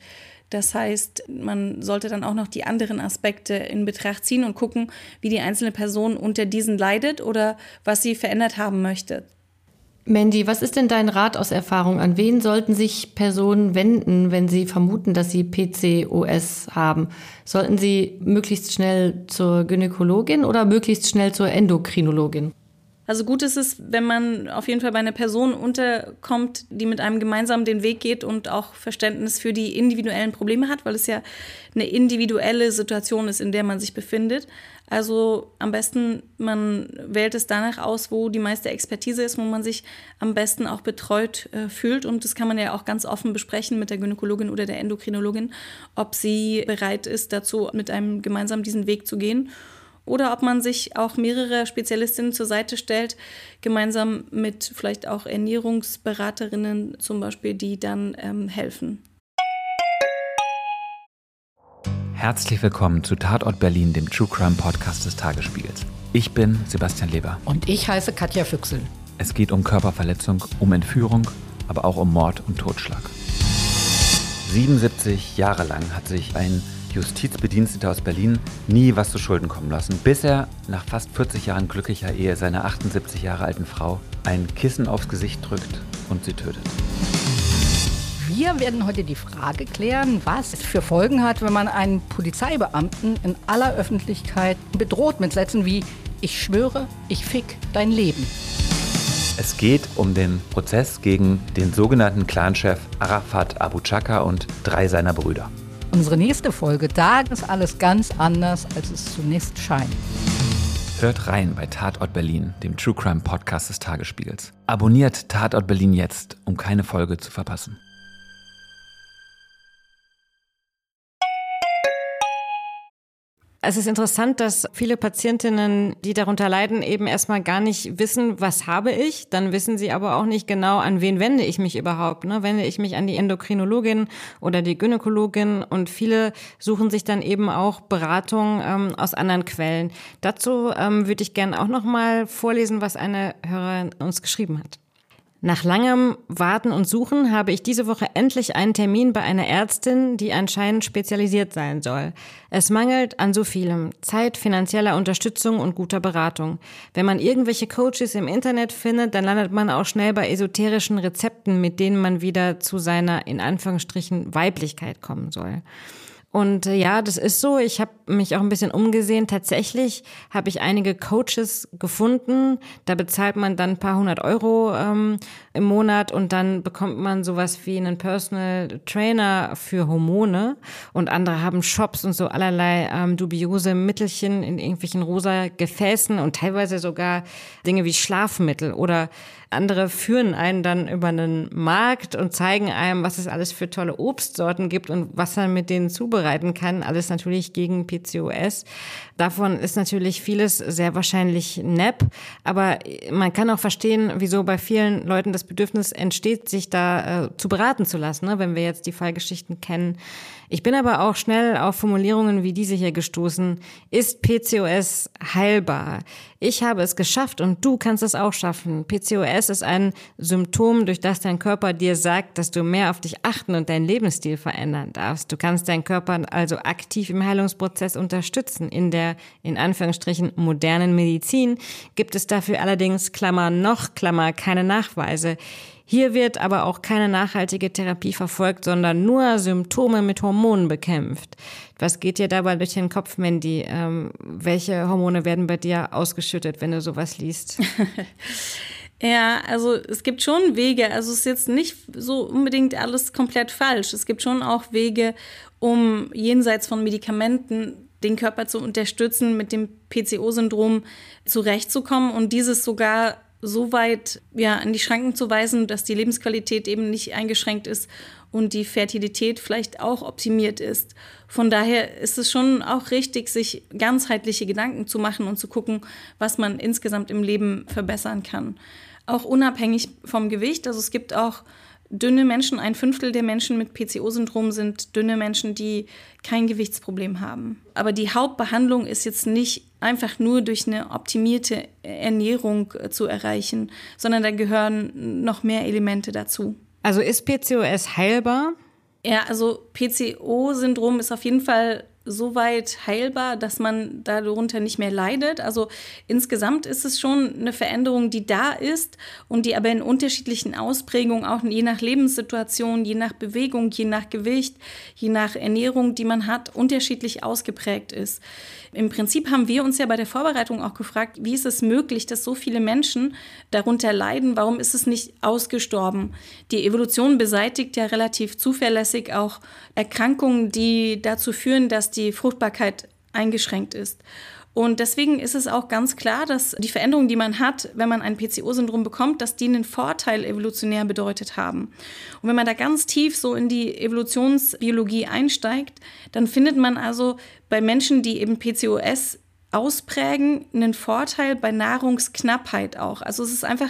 Das 0.50 0.73
heißt, 0.73 1.23
man 1.28 1.82
sollte 1.82 2.08
dann 2.08 2.23
auch 2.23 2.36
noch 2.36 2.47
die 2.47 2.63
anderen 2.63 3.02
Aspekte 3.02 3.56
in 3.56 3.84
Betracht 3.84 4.23
ziehen 4.23 4.45
und 4.45 4.54
gucken, 4.54 4.91
wie 5.19 5.30
die 5.30 5.41
einzelne 5.41 5.71
Person 5.71 6.15
unter 6.15 6.45
diesen 6.45 6.78
leidet 6.78 7.19
oder 7.19 7.58
was 7.84 8.02
sie 8.02 8.15
verändert 8.15 8.58
haben 8.58 8.82
möchte. 8.82 9.26
Mandy, 10.10 10.48
was 10.48 10.62
ist 10.62 10.78
denn 10.78 10.88
dein 10.88 11.10
Rat 11.10 11.36
aus 11.36 11.52
Erfahrung? 11.52 12.00
An 12.00 12.15
wen 12.15 12.39
sollten 12.39 12.74
sich 12.74 13.13
Personen 13.13 13.76
wenden, 13.76 14.32
wenn 14.32 14.48
sie 14.48 14.65
vermuten, 14.65 15.13
dass 15.13 15.32
sie 15.32 15.43
PCOS 15.43 16.67
haben? 16.72 17.10
Sollten 17.43 17.78
sie 17.78 18.17
möglichst 18.24 18.72
schnell 18.72 19.26
zur 19.28 19.65
Gynäkologin 19.65 20.46
oder 20.46 20.63
möglichst 20.63 21.10
schnell 21.10 21.34
zur 21.34 21.50
Endokrinologin? 21.50 22.54
Also 23.08 23.24
gut 23.24 23.41
ist 23.41 23.56
es, 23.56 23.78
wenn 23.80 24.04
man 24.04 24.50
auf 24.50 24.67
jeden 24.67 24.82
Fall 24.82 24.91
bei 24.91 25.00
einer 25.00 25.13
Person 25.13 25.54
unterkommt, 25.54 26.65
die 26.70 26.86
mit 26.86 27.00
einem 27.00 27.22
gemeinsam 27.22 27.63
den 27.63 27.82
Weg 27.82 28.02
geht 28.02 28.26
und 28.26 28.50
auch 28.50 28.74
Verständnis 28.74 29.39
für 29.39 29.54
die 29.54 29.78
individuellen 29.78 30.34
Probleme 30.34 30.67
hat, 30.67 30.84
weil 30.84 30.93
es 30.93 31.08
ja 31.08 31.24
eine 31.74 31.88
individuelle 31.88 32.74
Situation 32.74 33.30
ist, 33.30 33.39
in 33.39 33.54
der 33.54 33.63
man 33.63 33.80
sich 33.80 33.93
befindet. 33.93 34.46
Also 34.89 35.54
am 35.58 35.72
besten, 35.72 36.22
man 36.38 36.89
wählt 37.08 37.34
es 37.34 37.48
danach 37.48 37.78
aus, 37.78 38.12
wo 38.12 38.28
die 38.28 38.39
meiste 38.39 38.70
Expertise 38.70 39.24
ist, 39.24 39.38
wo 39.38 39.41
man 39.41 39.63
sich 39.63 39.86
am 40.20 40.34
besten 40.34 40.67
auch 40.67 40.82
betreut 40.82 41.48
äh, 41.54 41.70
fühlt. 41.70 42.06
Und 42.06 42.26
das 42.26 42.36
kann 42.36 42.50
man 42.50 42.58
ja 42.58 42.74
auch 42.74 42.84
ganz 42.84 43.06
offen 43.06 43.32
besprechen 43.32 43.80
mit 43.80 43.89
der 43.89 44.00
Gynäkologin 44.00 44.50
oder 44.50 44.65
der 44.65 44.80
Endokrinologin, 44.80 45.54
ob 45.96 46.13
sie 46.13 46.65
bereit 46.67 47.08
ist, 47.08 47.32
dazu 47.32 47.70
mit 47.72 47.89
einem 47.89 48.22
gemeinsam 48.22 48.63
diesen 48.63 48.86
Weg 48.86 49.08
zu 49.08 49.17
gehen 49.17 49.50
oder 50.08 50.34
ob 50.34 50.41
man 50.41 50.62
sich 50.62 50.98
auch 50.98 51.17
mehrere 51.17 51.67
Spezialistinnen 51.67 52.34
zur 52.34 52.46
Seite 52.46 52.78
stellt, 52.78 53.17
gemeinsam 53.62 54.26
mit 54.32 54.72
vielleicht 54.74 55.08
auch 55.08 55.26
Ernährungsberaterinnen 55.26 57.00
zum 57.00 57.20
Beispiel, 57.20 57.54
die 57.54 57.80
dann 57.80 58.15
ähm, 58.20 58.48
helfen. 58.48 59.04
Herzlich 62.13 62.63
willkommen 62.63 63.04
zu 63.04 63.15
Tatort 63.15 63.60
Berlin, 63.60 63.93
dem 63.93 64.10
True 64.10 64.28
Crime 64.28 64.56
Podcast 64.56 65.06
des 65.06 65.15
Tagesspiegels. 65.15 65.86
Ich 66.13 66.32
bin 66.32 66.60
Sebastian 66.67 67.12
Leber. 67.12 67.39
Und 67.46 67.70
ich 67.70 67.88
heiße 67.88 68.12
Katja 68.12 68.43
Füchsel. 68.43 68.82
Es 69.20 69.34
geht 69.34 69.52
um 69.52 69.63
Körperverletzung, 69.63 70.43
um 70.60 70.74
Entführung, 70.74 71.30
aber 71.67 71.86
auch 71.86 71.98
um 71.98 72.12
Mord 72.12 72.41
und 72.48 72.58
Totschlag. 72.58 73.02
77 74.50 75.38
Jahre 75.38 75.63
lang 75.63 75.96
hat 75.96 76.08
sich 76.08 76.36
ein 76.36 76.63
Justizbediensteter 76.97 77.91
aus 77.91 78.01
Berlin, 78.01 78.39
nie 78.67 78.95
was 78.95 79.12
zu 79.12 79.19
Schulden 79.19 79.47
kommen 79.47 79.69
lassen, 79.69 79.97
bis 80.03 80.23
er 80.23 80.47
nach 80.67 80.83
fast 80.83 81.10
40 81.12 81.45
Jahren 81.45 81.67
glücklicher 81.67 82.12
Ehe 82.12 82.36
seiner 82.36 82.65
78 82.65 83.21
Jahre 83.21 83.45
alten 83.45 83.67
Frau 83.67 83.99
ein 84.25 84.47
Kissen 84.55 84.88
aufs 84.88 85.07
Gesicht 85.07 85.47
drückt 85.47 85.79
und 86.10 86.25
sie 86.25 86.33
tötet. 86.33 86.63
Wir 88.29 88.60
werden 88.60 88.88
heute 88.88 89.03
die 89.03 89.15
Frage 89.15 89.65
klären, 89.65 90.21
was 90.25 90.53
es 90.53 90.63
für 90.63 90.81
Folgen 90.81 91.23
hat, 91.23 91.43
wenn 91.43 91.53
man 91.53 91.67
einen 91.67 92.01
Polizeibeamten 92.01 93.15
in 93.23 93.36
aller 93.45 93.75
Öffentlichkeit 93.75 94.57
bedroht 94.75 95.19
mit 95.19 95.33
Sätzen 95.33 95.65
wie 95.65 95.83
Ich 96.21 96.41
schwöre, 96.41 96.88
ich 97.10 97.25
fick 97.25 97.57
dein 97.73 97.91
Leben. 97.91 98.25
Es 99.39 99.55
geht 99.57 99.88
um 99.95 100.15
den 100.15 100.41
Prozess 100.49 101.01
gegen 101.01 101.39
den 101.55 101.73
sogenannten 101.73 102.25
Clanchef 102.25 102.79
Arafat 102.97 103.62
Abu 103.62 103.81
Chaka 103.81 104.21
und 104.21 104.47
drei 104.63 104.88
seiner 104.88 105.13
Brüder. 105.13 105.51
Unsere 105.97 106.15
nächste 106.15 106.51
Folge, 106.51 106.89
da 106.89 107.21
ist 107.21 107.49
alles 107.49 107.79
ganz 107.79 108.12
anders, 108.19 108.67
als 108.75 108.91
es 108.91 109.15
zunächst 109.15 109.57
scheint. 109.57 109.89
Hört 110.99 111.25
rein 111.25 111.55
bei 111.55 111.65
Tatort 111.65 112.13
Berlin, 112.13 112.53
dem 112.62 112.77
True 112.77 112.93
Crime 112.93 113.21
Podcast 113.21 113.69
des 113.69 113.79
Tagesspiegels. 113.79 114.53
Abonniert 114.67 115.27
Tatort 115.27 115.65
Berlin 115.65 115.93
jetzt, 115.93 116.38
um 116.45 116.55
keine 116.55 116.83
Folge 116.83 117.17
zu 117.17 117.31
verpassen. 117.31 117.79
Es 123.67 123.75
ist 123.75 123.88
interessant, 123.88 124.39
dass 124.39 124.65
viele 124.71 124.95
Patientinnen, 124.95 125.97
die 126.06 126.13
darunter 126.13 126.47
leiden, 126.47 126.82
eben 126.82 127.06
erstmal 127.06 127.43
gar 127.43 127.60
nicht 127.60 127.99
wissen, 127.99 128.39
was 128.39 128.65
habe 128.65 128.93
ich. 128.93 129.27
Dann 129.30 129.51
wissen 129.51 129.77
sie 129.77 129.91
aber 129.91 130.15
auch 130.15 130.25
nicht 130.25 130.47
genau, 130.47 130.77
an 130.77 131.01
wen 131.01 131.19
wende 131.19 131.43
ich 131.43 131.60
mich 131.60 131.75
überhaupt. 131.75 132.23
Ne? 132.23 132.43
Wende 132.43 132.63
ich 132.63 132.80
mich 132.80 132.95
an 132.95 133.08
die 133.08 133.17
Endokrinologin 133.17 134.08
oder 134.39 134.62
die 134.62 134.77
Gynäkologin? 134.77 135.63
Und 135.63 135.89
viele 135.89 136.32
suchen 136.60 136.89
sich 136.89 137.03
dann 137.03 137.21
eben 137.21 137.49
auch 137.49 137.82
Beratung 137.82 138.62
ähm, 138.63 138.95
aus 138.95 139.13
anderen 139.13 139.43
Quellen. 139.43 139.91
Dazu 140.21 140.71
ähm, 140.73 141.10
würde 141.10 141.21
ich 141.21 141.34
gerne 141.34 141.62
auch 141.62 141.67
noch 141.67 141.84
mal 141.84 142.25
vorlesen, 142.25 142.80
was 142.80 142.95
eine 142.95 143.36
Hörerin 143.45 143.89
uns 143.99 144.21
geschrieben 144.21 144.60
hat. 144.60 144.80
Nach 145.39 145.63
langem 145.63 146.17
Warten 146.28 146.71
und 146.71 146.88
Suchen 146.88 147.32
habe 147.32 147.52
ich 147.52 147.62
diese 147.62 147.86
Woche 147.86 148.08
endlich 148.15 148.56
einen 148.56 148.73
Termin 148.73 149.13
bei 149.13 149.21
einer 149.21 149.45
Ärztin, 149.45 150.17
die 150.17 150.34
anscheinend 150.34 150.84
spezialisiert 150.84 151.54
sein 151.54 151.84
soll. 151.84 152.13
Es 152.50 152.71
mangelt 152.71 153.19
an 153.19 153.36
so 153.36 153.43
vielem. 153.43 153.91
Zeit, 154.02 154.36
finanzieller 154.36 154.95
Unterstützung 154.95 155.60
und 155.60 155.76
guter 155.76 156.00
Beratung. 156.00 156.58
Wenn 156.95 157.06
man 157.06 157.19
irgendwelche 157.19 157.67
Coaches 157.67 158.15
im 158.15 158.28
Internet 158.28 158.73
findet, 158.73 159.13
dann 159.13 159.26
landet 159.26 159.52
man 159.52 159.69
auch 159.69 159.86
schnell 159.86 160.12
bei 160.12 160.28
esoterischen 160.28 160.97
Rezepten, 160.97 161.62
mit 161.62 161.80
denen 161.80 162.02
man 162.02 162.21
wieder 162.21 162.60
zu 162.60 162.80
seiner, 162.80 163.28
in 163.28 163.39
Anführungsstrichen, 163.39 164.34
Weiblichkeit 164.34 165.02
kommen 165.02 165.32
soll. 165.32 165.62
Und 166.32 166.65
äh, 166.65 166.76
ja, 166.76 167.04
das 167.04 167.17
ist 167.17 167.41
so. 167.41 167.60
Ich 167.60 167.80
habe 167.80 167.91
mich 168.08 168.36
auch 168.36 168.41
ein 168.41 168.50
bisschen 168.50 168.72
umgesehen. 168.72 169.28
Tatsächlich 169.28 170.04
habe 170.30 170.50
ich 170.50 170.62
einige 170.62 170.96
Coaches 170.96 171.67
gefunden. 171.78 172.60
Da 172.86 172.96
bezahlt 172.96 173.36
man 173.36 173.56
dann 173.56 173.72
ein 173.72 173.78
paar 173.78 173.98
hundert 173.98 174.24
Euro 174.24 174.76
ähm, 174.76 175.17
im 175.54 175.63
Monat 175.63 176.12
und 176.12 176.34
dann 176.34 176.63
bekommt 176.63 176.98
man 176.98 177.24
sowas 177.24 177.60
wie 177.65 177.78
einen 177.78 177.98
Personal 177.98 178.80
Trainer 178.86 179.52
für 179.56 179.88
Hormone. 179.88 180.58
Und 180.93 181.10
andere 181.10 181.41
haben 181.41 181.63
Shops 181.63 182.06
und 182.06 182.13
so 182.13 182.28
allerlei 182.28 182.89
ähm, 182.91 183.17
dubiose 183.17 183.76
Mittelchen 183.76 184.43
in 184.43 184.60
irgendwelchen 184.60 185.02
rosa 185.02 185.48
Gefäßen 185.50 186.20
und 186.20 186.36
teilweise 186.36 186.80
sogar 186.80 187.24
Dinge 187.65 187.84
wie 187.86 187.93
Schlafmittel 187.93 188.74
oder 188.74 189.10
andere 189.50 189.88
führen 189.88 190.34
einen 190.34 190.62
dann 190.62 190.88
über 190.89 191.08
einen 191.08 191.50
Markt 191.54 192.15
und 192.15 192.34
zeigen 192.34 192.70
einem, 192.70 193.04
was 193.04 193.17
es 193.17 193.28
alles 193.28 193.52
für 193.52 193.70
tolle 193.70 193.98
Obstsorten 193.98 194.67
gibt 194.67 194.89
und 194.89 195.10
was 195.13 195.36
man 195.38 195.54
mit 195.54 195.70
denen 195.70 195.89
zubereiten 195.89 196.54
kann. 196.54 196.84
Alles 196.84 197.10
natürlich 197.10 197.54
gegen 197.54 197.88
PCOS. 197.99 198.63
Davon 199.17 199.60
ist 199.60 199.75
natürlich 199.75 200.21
vieles 200.21 200.58
sehr 200.58 200.93
wahrscheinlich 200.93 201.58
nepp, 201.63 202.06
aber 202.43 202.80
man 203.12 203.34
kann 203.34 203.49
auch 203.49 203.60
verstehen, 203.60 204.13
wieso 204.17 204.43
bei 204.43 204.58
vielen 204.58 205.08
Leuten 205.08 205.34
das 205.34 205.43
Bedürfnis 205.43 205.91
entsteht, 205.91 206.49
sich 206.49 206.69
da 206.69 207.25
äh, 207.25 207.30
zu 207.38 207.49
beraten 207.49 207.86
zu 207.86 207.97
lassen, 207.97 208.27
ne? 208.27 208.38
wenn 208.38 208.56
wir 208.56 208.63
jetzt 208.63 208.86
die 208.86 208.91
Fallgeschichten 208.91 209.60
kennen. 209.60 209.97
Ich 210.49 210.63
bin 210.63 210.75
aber 210.75 211.01
auch 211.01 211.17
schnell 211.17 211.58
auf 211.58 211.75
Formulierungen 211.75 212.41
wie 212.41 212.53
diese 212.53 212.73
hier 212.73 212.93
gestoßen. 212.93 213.60
Ist 213.91 214.21
PCOS 214.21 215.10
heilbar? 215.34 215.99
Ich 216.39 216.63
habe 216.63 216.84
es 216.84 216.95
geschafft 216.95 217.41
und 217.41 217.65
du 217.65 217.77
kannst 217.77 218.01
es 218.01 218.15
auch 218.15 218.32
schaffen. 218.32 218.86
PCOS 218.86 219.49
ist 219.49 219.63
ein 219.63 219.91
Symptom, 220.17 220.86
durch 220.86 221.01
das 221.01 221.19
dein 221.19 221.39
Körper 221.39 221.73
dir 221.73 221.97
sagt, 221.97 222.38
dass 222.38 222.51
du 222.51 222.63
mehr 222.63 222.91
auf 222.91 223.01
dich 223.01 223.25
achten 223.25 223.56
und 223.56 223.67
deinen 223.67 223.86
Lebensstil 223.86 224.38
verändern 224.38 224.93
darfst. 224.93 225.32
Du 225.32 225.36
kannst 225.36 225.67
deinen 225.67 225.84
Körper 225.84 226.21
also 226.32 226.58
aktiv 226.60 227.10
im 227.10 227.25
Heilungsprozess 227.25 227.97
unterstützen. 227.97 228.69
In 228.69 228.89
der, 228.89 229.07
in 229.43 229.58
Anführungsstrichen, 229.58 230.34
modernen 230.36 230.96
Medizin 230.96 231.58
gibt 231.96 232.15
es 232.15 232.28
dafür 232.28 232.62
allerdings, 232.62 233.12
Klammer 233.12 233.50
noch, 233.50 233.96
Klammer, 233.96 234.34
keine 234.34 234.63
Nachweise. 234.63 235.38
Hier 235.89 236.13
wird 236.13 236.38
aber 236.38 236.65
auch 236.65 236.82
keine 236.82 237.08
nachhaltige 237.08 237.72
Therapie 237.72 238.12
verfolgt, 238.12 238.65
sondern 238.65 239.06
nur 239.06 239.39
Symptome 239.39 240.02
mit 240.02 240.22
Hormonen 240.22 240.67
bekämpft. 240.67 241.38
Was 241.80 242.02
geht 242.02 242.17
dir 242.17 242.28
dabei 242.28 242.58
durch 242.58 242.74
den 242.74 242.89
Kopf, 242.89 243.17
Mandy? 243.17 243.63
Ähm, 243.65 244.12
welche 244.20 244.89
Hormone 244.89 245.24
werden 245.24 245.48
bei 245.48 245.56
dir 245.56 245.93
ausgeschüttet, 245.93 246.60
wenn 246.60 246.72
du 246.72 246.82
sowas 246.82 247.20
liest? 247.20 247.60
Ja, 249.02 249.41
also 249.48 249.76
es 249.76 250.02
gibt 250.02 250.24
schon 250.24 250.56
Wege. 250.56 250.91
Also 250.91 251.12
es 251.12 251.20
ist 251.20 251.26
jetzt 251.26 251.50
nicht 251.50 251.76
so 251.96 252.22
unbedingt 252.22 252.74
alles 252.74 253.13
komplett 253.13 253.52
falsch. 253.52 253.93
Es 253.93 254.08
gibt 254.08 254.24
schon 254.24 254.41
auch 254.41 254.72
Wege, 254.72 255.13
um 255.60 256.10
jenseits 256.13 256.65
von 256.65 256.84
Medikamenten 256.84 257.87
den 258.08 258.15
Körper 258.15 258.48
zu 258.48 258.60
unterstützen, 258.60 259.38
mit 259.38 259.52
dem 259.52 259.70
PCO-Syndrom 259.89 260.84
zurechtzukommen 261.26 262.12
und 262.12 262.34
dieses 262.34 262.63
sogar 262.63 263.17
so 263.41 263.72
weit 263.72 264.22
ja, 264.34 264.58
an 264.58 264.74
die 264.74 264.80
Schranken 264.80 265.15
zu 265.15 265.30
weisen, 265.30 265.67
dass 265.67 265.84
die 265.84 265.93
Lebensqualität 265.93 266.67
eben 266.67 266.89
nicht 266.89 267.13
eingeschränkt 267.13 267.67
ist 267.67 267.88
und 268.32 268.54
die 268.54 268.65
Fertilität 268.65 269.39
vielleicht 269.39 269.80
auch 269.80 270.02
optimiert 270.02 270.60
ist. 270.60 270.96
Von 271.28 271.50
daher 271.50 271.98
ist 271.98 272.17
es 272.17 272.32
schon 272.32 272.62
auch 272.62 272.91
richtig, 272.91 273.30
sich 273.30 273.63
ganzheitliche 273.78 274.46
Gedanken 274.46 274.88
zu 274.88 274.98
machen 274.98 275.28
und 275.28 275.38
zu 275.38 275.48
gucken, 275.48 275.82
was 276.17 276.38
man 276.38 276.60
insgesamt 276.60 277.12
im 277.12 277.22
Leben 277.22 277.65
verbessern 277.67 278.24
kann. 278.24 278.58
Auch 279.06 279.24
unabhängig 279.24 279.89
vom 280.04 280.30
Gewicht. 280.30 280.67
Also 280.67 280.80
es 280.80 280.91
gibt 280.91 281.13
auch 281.13 281.43
dünne 281.89 282.26
Menschen, 282.26 282.60
ein 282.60 282.76
Fünftel 282.76 283.12
der 283.12 283.23
Menschen 283.23 283.58
mit 283.58 283.73
PCO-Syndrom 283.73 284.52
sind 284.52 284.95
dünne 284.95 285.17
Menschen, 285.17 285.56
die 285.56 285.86
kein 286.23 286.47
Gewichtsproblem 286.47 287.19
haben. 287.19 287.62
Aber 287.73 287.93
die 287.93 288.10
Hauptbehandlung 288.10 288.86
ist 288.86 289.06
jetzt 289.06 289.28
nicht 289.28 289.65
einfach 289.80 290.19
nur 290.19 290.41
durch 290.41 290.67
eine 290.67 290.91
optimierte 290.91 291.67
Ernährung 291.84 292.73
äh, 292.80 292.89
zu 292.89 293.06
erreichen, 293.06 293.71
sondern 293.97 294.23
da 294.23 294.32
gehören 294.32 295.23
noch 295.23 295.43
mehr 295.43 295.65
Elemente 295.65 296.12
dazu. 296.12 296.56
Also 296.84 297.02
ist 297.02 297.26
PCOS 297.26 297.97
heilbar? 297.97 298.54
Ja, 299.06 299.23
also 299.28 299.67
PCO-Syndrom 299.73 301.00
ist 301.00 301.12
auf 301.12 301.23
jeden 301.23 301.41
Fall 301.41 301.84
so 302.08 302.36
weit 302.36 302.88
heilbar, 302.88 303.36
dass 303.38 303.60
man 303.60 304.04
darunter 304.04 304.60
nicht 304.60 304.80
mehr 304.80 304.91
leidet. 304.91 305.41
Also 305.41 305.67
insgesamt 306.08 306.65
ist 306.65 306.86
es 306.86 307.00
schon 307.00 307.36
eine 307.39 307.54
Veränderung, 307.54 308.10
die 308.10 308.26
da 308.26 308.54
ist 308.54 308.98
und 309.28 309.46
die 309.46 309.56
aber 309.56 309.70
in 309.70 309.82
unterschiedlichen 309.82 310.56
Ausprägungen, 310.56 311.26
auch 311.26 311.43
je 311.43 311.62
nach 311.62 311.82
Lebenssituation, 311.82 312.86
je 312.86 312.96
nach 312.96 313.13
Bewegung, 313.13 313.70
je 313.72 313.86
nach 313.86 314.10
Gewicht, 314.10 314.56
je 314.96 315.10
nach 315.10 315.36
Ernährung, 315.36 315.96
die 315.96 316.06
man 316.06 316.28
hat, 316.28 316.56
unterschiedlich 316.56 317.24
ausgeprägt 317.24 317.91
ist. 317.91 318.22
Im 318.74 318.89
Prinzip 318.89 319.32
haben 319.32 319.48
wir 319.48 319.63
uns 319.63 319.78
ja 319.78 319.86
bei 319.86 319.96
der 319.96 320.06
Vorbereitung 320.06 320.62
auch 320.62 320.74
gefragt, 320.74 321.17
wie 321.22 321.34
ist 321.34 321.46
es 321.46 321.62
möglich, 321.62 322.06
dass 322.06 322.24
so 322.24 322.36
viele 322.36 322.60
Menschen 322.60 323.15
darunter 323.52 323.91
leiden? 323.91 324.38
Warum 324.38 324.60
ist 324.60 324.76
es 324.76 324.86
nicht 324.86 325.13
ausgestorben? 325.22 326.13
Die 326.52 326.65
Evolution 326.65 327.17
beseitigt 327.17 327.76
ja 327.76 327.86
relativ 327.86 328.38
zuverlässig 328.38 329.13
auch 329.13 329.39
Erkrankungen, 329.76 330.52
die 330.52 331.02
dazu 331.02 331.34
führen, 331.34 331.70
dass 331.70 331.91
die 331.91 331.96
Fruchtbarkeit 332.12 332.88
eingeschränkt 333.13 333.73
ist. 333.73 334.01
Und 334.57 334.79
deswegen 334.79 335.19
ist 335.19 335.36
es 335.36 335.45
auch 335.45 335.67
ganz 335.67 335.95
klar, 335.95 336.25
dass 336.25 336.55
die 336.57 336.67
Veränderungen, 336.67 337.07
die 337.07 337.15
man 337.15 337.38
hat, 337.38 337.69
wenn 337.75 337.89
man 337.89 338.01
ein 338.01 338.17
PCO-Syndrom 338.17 338.81
bekommt, 338.81 339.21
dass 339.21 339.36
die 339.36 339.45
einen 339.45 339.63
Vorteil 339.63 340.25
evolutionär 340.25 340.83
bedeutet 340.83 341.38
haben. 341.38 341.71
Und 342.23 342.29
wenn 342.29 342.36
man 342.36 342.47
da 342.47 342.53
ganz 342.53 342.88
tief 342.88 343.15
so 343.15 343.36
in 343.36 343.49
die 343.49 343.77
Evolutionsbiologie 343.77 345.05
einsteigt, 345.05 345.79
dann 346.12 346.25
findet 346.25 346.57
man 346.57 346.77
also 346.77 347.17
bei 347.49 347.62
Menschen, 347.62 348.01
die 348.01 348.19
eben 348.19 348.39
PCOS 348.39 349.19
ausprägen, 349.51 350.45
einen 350.53 350.73
Vorteil 350.73 351.36
bei 351.36 351.51
Nahrungsknappheit 351.51 352.77
auch. 352.77 353.03
Also 353.03 353.21
es 353.21 353.31
ist 353.31 353.45
einfach 353.45 353.69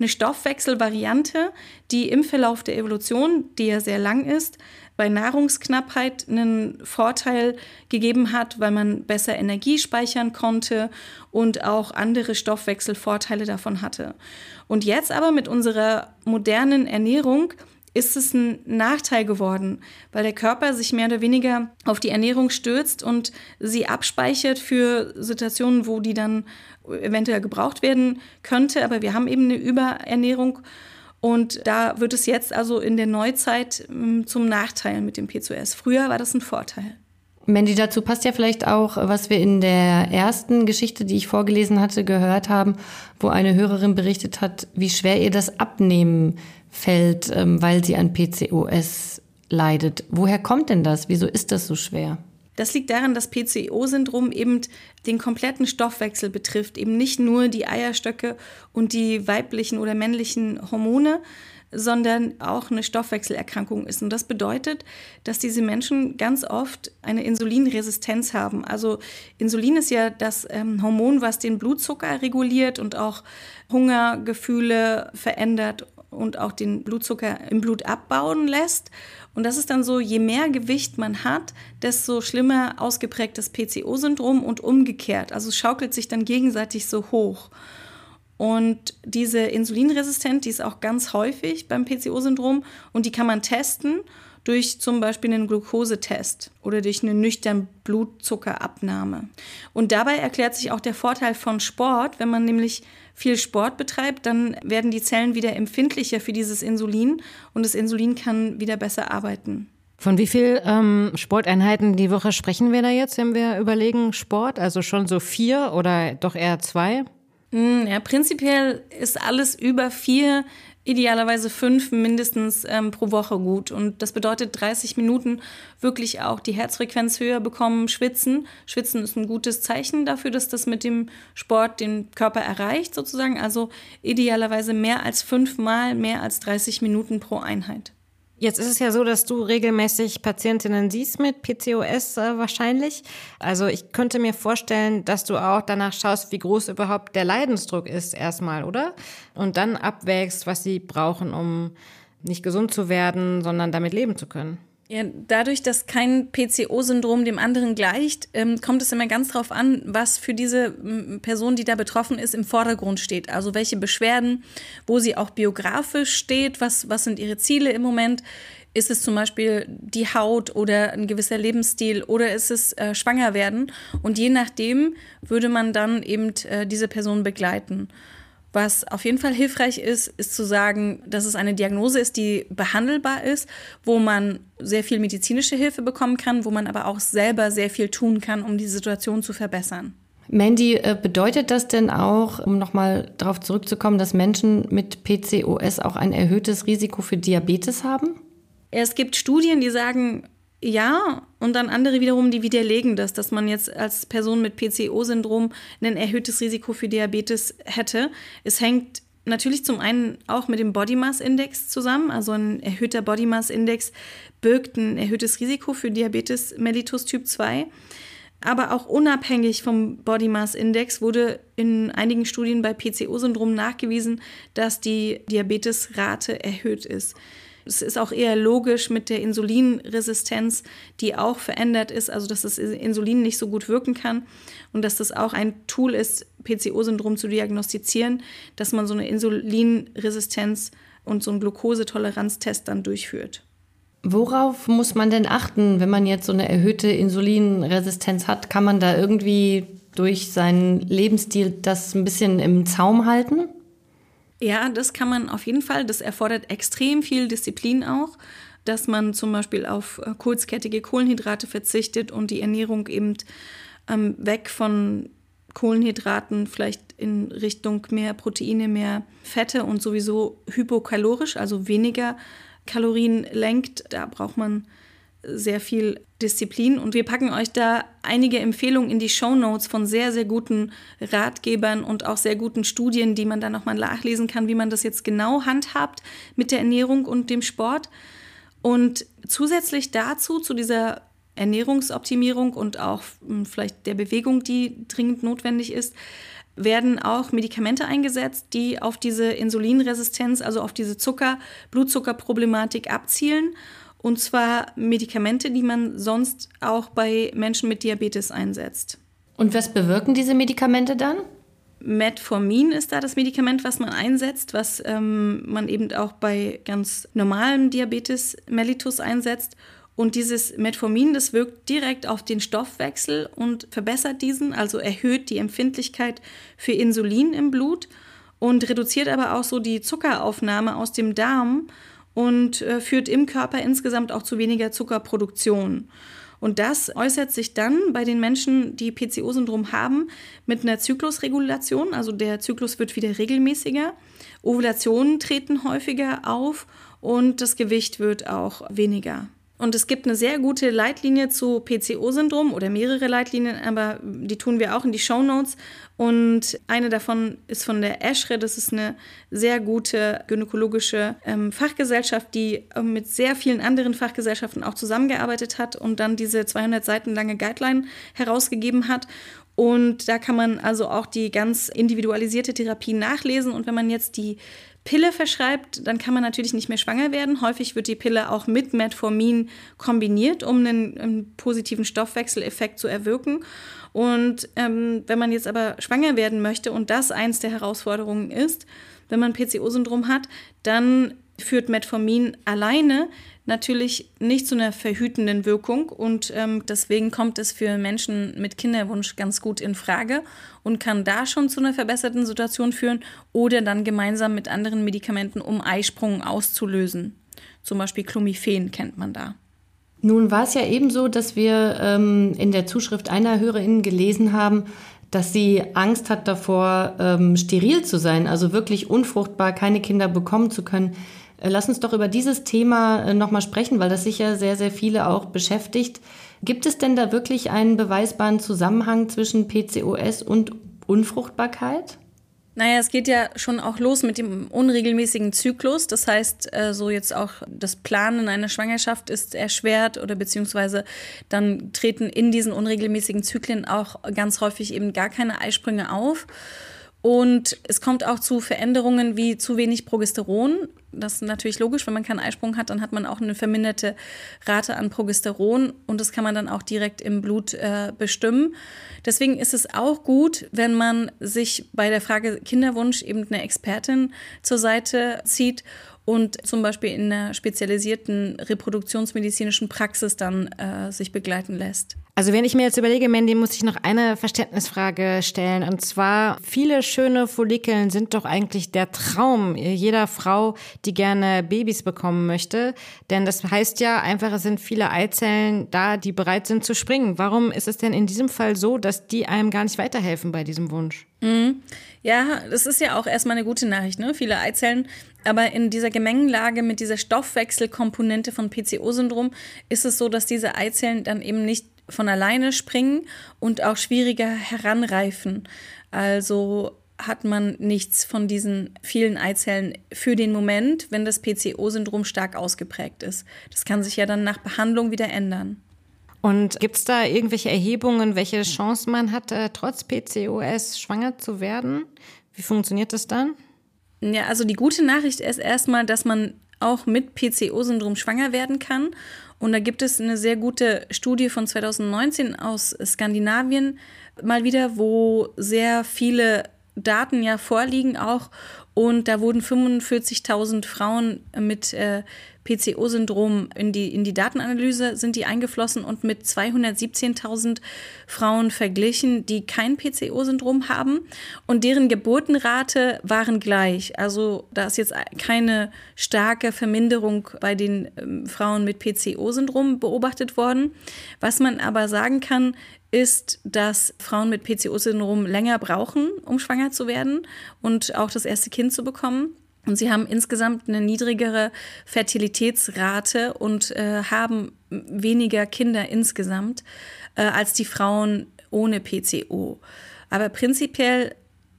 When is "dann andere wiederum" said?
201.52-202.30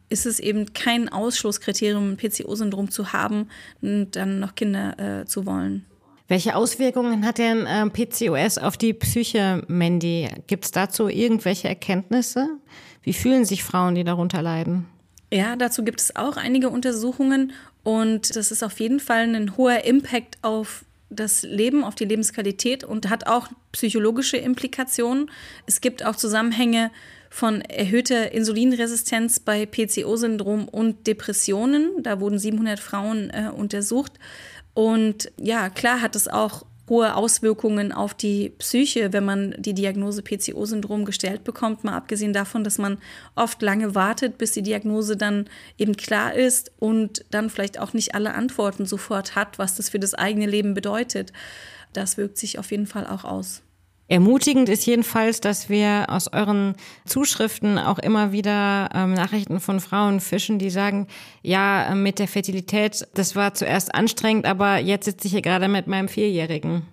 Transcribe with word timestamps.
ist 0.09 0.25
es 0.25 0.39
eben 0.39 0.73
kein 0.73 1.09
Ausschlusskriterium, 1.09 2.11
ein 2.11 2.17
PCO-Syndrom 2.17 2.91
zu 2.91 3.11
haben 3.11 3.49
und 3.81 4.15
dann 4.15 4.39
noch 4.39 4.55
Kinder 4.55 5.21
äh, 5.21 5.25
zu 5.25 5.45
wollen. 5.45 5.85
Welche 6.27 6.55
Auswirkungen 6.55 7.25
hat 7.25 7.37
denn 7.37 7.65
ähm, 7.67 7.91
PCOS 7.91 8.57
auf 8.57 8.77
die 8.77 8.93
Psyche, 8.93 9.63
Mandy? 9.67 10.27
Gibt 10.47 10.65
es 10.65 10.71
dazu 10.71 11.07
irgendwelche 11.07 11.67
Erkenntnisse? 11.67 12.47
Wie 13.03 13.13
fühlen 13.13 13.45
sich 13.45 13.63
Frauen, 13.63 13.93
die 13.93 14.03
darunter 14.03 14.41
leiden? 14.41 14.87
Ja, 15.31 15.55
dazu 15.55 15.83
gibt 15.83 16.01
es 16.01 16.15
auch 16.15 16.37
einige 16.37 16.69
Untersuchungen 16.69 17.53
und 17.85 18.35
das 18.35 18.51
ist 18.51 18.63
auf 18.63 18.79
jeden 18.79 18.99
Fall 18.99 19.35
ein 19.35 19.57
hoher 19.57 19.85
Impact 19.85 20.39
auf 20.41 20.83
das 21.11 21.43
Leben, 21.43 21.83
auf 21.83 21.93
die 21.93 22.05
Lebensqualität 22.05 22.83
und 22.83 23.11
hat 23.11 23.27
auch 23.27 23.47
psychologische 23.73 24.37
Implikationen. 24.37 25.29
Es 25.67 25.81
gibt 25.81 26.03
auch 26.03 26.15
Zusammenhänge 26.15 26.89
von 27.29 27.61
erhöhter 27.61 28.31
Insulinresistenz 28.31 29.39
bei 29.39 29.67
PCO-Syndrom 29.67 30.67
und 30.67 31.05
Depressionen. 31.05 31.91
Da 32.01 32.19
wurden 32.19 32.39
700 32.39 32.79
Frauen 32.79 33.29
äh, 33.29 33.51
untersucht. 33.55 34.13
Und 34.73 35.31
ja, 35.37 35.69
klar 35.69 36.01
hat 36.01 36.15
es 36.15 36.27
auch 36.27 36.65
hohe 36.89 37.15
Auswirkungen 37.15 37.91
auf 37.91 38.13
die 38.13 38.49
Psyche, 38.49 39.11
wenn 39.11 39.25
man 39.25 39.55
die 39.57 39.73
Diagnose 39.73 40.21
PCO-Syndrom 40.21 41.05
gestellt 41.05 41.43
bekommt, 41.43 41.83
mal 41.83 41.95
abgesehen 41.95 42.33
davon, 42.33 42.63
dass 42.63 42.77
man 42.77 42.99
oft 43.35 43.61
lange 43.61 43.95
wartet, 43.95 44.37
bis 44.37 44.51
die 44.51 44.61
Diagnose 44.61 45.17
dann 45.17 45.49
eben 45.77 45.97
klar 45.97 46.33
ist 46.33 46.71
und 46.77 47.25
dann 47.31 47.49
vielleicht 47.49 47.79
auch 47.79 47.93
nicht 47.93 48.13
alle 48.13 48.35
Antworten 48.35 48.85
sofort 48.85 49.35
hat, 49.35 49.57
was 49.57 49.75
das 49.75 49.89
für 49.89 49.99
das 49.99 50.13
eigene 50.13 50.45
Leben 50.45 50.73
bedeutet. 50.73 51.33
Das 51.93 52.17
wirkt 52.17 52.37
sich 52.37 52.59
auf 52.59 52.71
jeden 52.71 52.87
Fall 52.87 53.07
auch 53.07 53.23
aus. 53.23 53.61
Ermutigend 54.07 54.69
ist 54.69 54.85
jedenfalls, 54.85 55.41
dass 55.41 55.67
wir 55.67 56.05
aus 56.09 56.31
euren 56.31 56.75
Zuschriften 57.05 57.79
auch 57.79 57.97
immer 57.97 58.31
wieder 58.31 58.89
ähm, 58.93 59.13
Nachrichten 59.13 59.59
von 59.59 59.79
Frauen 59.79 60.19
fischen, 60.19 60.59
die 60.59 60.69
sagen, 60.69 61.07
ja, 61.41 61.93
mit 61.95 62.19
der 62.19 62.27
Fertilität, 62.27 63.07
das 63.15 63.35
war 63.35 63.55
zuerst 63.55 63.95
anstrengend, 63.95 64.45
aber 64.45 64.77
jetzt 64.77 65.05
sitze 65.05 65.27
ich 65.27 65.33
hier 65.33 65.41
gerade 65.41 65.67
mit 65.67 65.87
meinem 65.87 66.07
Vierjährigen. 66.07 66.83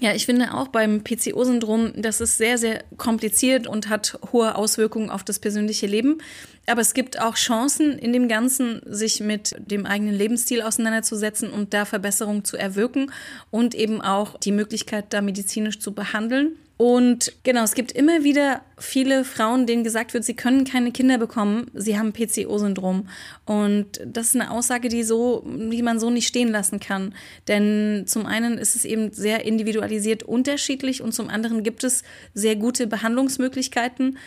Ja, 0.00 0.12
ich 0.12 0.26
finde 0.26 0.54
auch 0.54 0.68
beim 0.68 1.04
PCO-Syndrom, 1.04 1.92
das 1.96 2.20
ist 2.20 2.36
sehr, 2.36 2.58
sehr 2.58 2.82
kompliziert 2.96 3.68
und 3.68 3.88
hat 3.88 4.18
hohe 4.32 4.56
Auswirkungen 4.56 5.08
auf 5.08 5.22
das 5.22 5.38
persönliche 5.38 5.86
Leben. 5.86 6.18
Aber 6.66 6.80
es 6.80 6.94
gibt 6.94 7.20
auch 7.20 7.36
Chancen 7.36 7.98
in 7.98 8.12
dem 8.12 8.26
Ganzen, 8.26 8.80
sich 8.86 9.20
mit 9.20 9.54
dem 9.58 9.86
eigenen 9.86 10.14
Lebensstil 10.14 10.62
auseinanderzusetzen 10.62 11.50
und 11.50 11.74
da 11.74 11.84
Verbesserungen 11.84 12.44
zu 12.44 12.56
erwirken 12.56 13.12
und 13.50 13.74
eben 13.74 14.00
auch 14.00 14.38
die 14.38 14.52
Möglichkeit, 14.52 15.12
da 15.12 15.20
medizinisch 15.20 15.78
zu 15.78 15.94
behandeln. 15.94 16.56
Und 16.76 17.32
genau, 17.44 17.62
es 17.62 17.74
gibt 17.74 17.92
immer 17.92 18.24
wieder 18.24 18.62
viele 18.78 19.24
Frauen, 19.24 19.66
denen 19.66 19.84
gesagt 19.84 20.12
wird, 20.12 20.24
sie 20.24 20.34
können 20.34 20.64
keine 20.64 20.90
Kinder 20.90 21.18
bekommen, 21.18 21.70
sie 21.72 21.96
haben 21.96 22.12
PCO-Syndrom. 22.12 23.08
Und 23.44 24.00
das 24.04 24.28
ist 24.28 24.34
eine 24.34 24.50
Aussage, 24.50 24.88
die 24.88 25.04
so, 25.04 25.44
die 25.46 25.82
man 25.82 26.00
so 26.00 26.10
nicht 26.10 26.26
stehen 26.26 26.48
lassen 26.48 26.80
kann. 26.80 27.14
Denn 27.46 28.04
zum 28.06 28.26
einen 28.26 28.58
ist 28.58 28.74
es 28.74 28.84
eben 28.84 29.12
sehr 29.12 29.44
individualisiert 29.44 30.24
unterschiedlich 30.24 31.00
und 31.00 31.12
zum 31.12 31.28
anderen 31.28 31.62
gibt 31.62 31.84
es 31.84 32.02
sehr 32.34 32.56
gute 32.56 32.88
Behandlungsmöglichkeiten. 32.88 34.18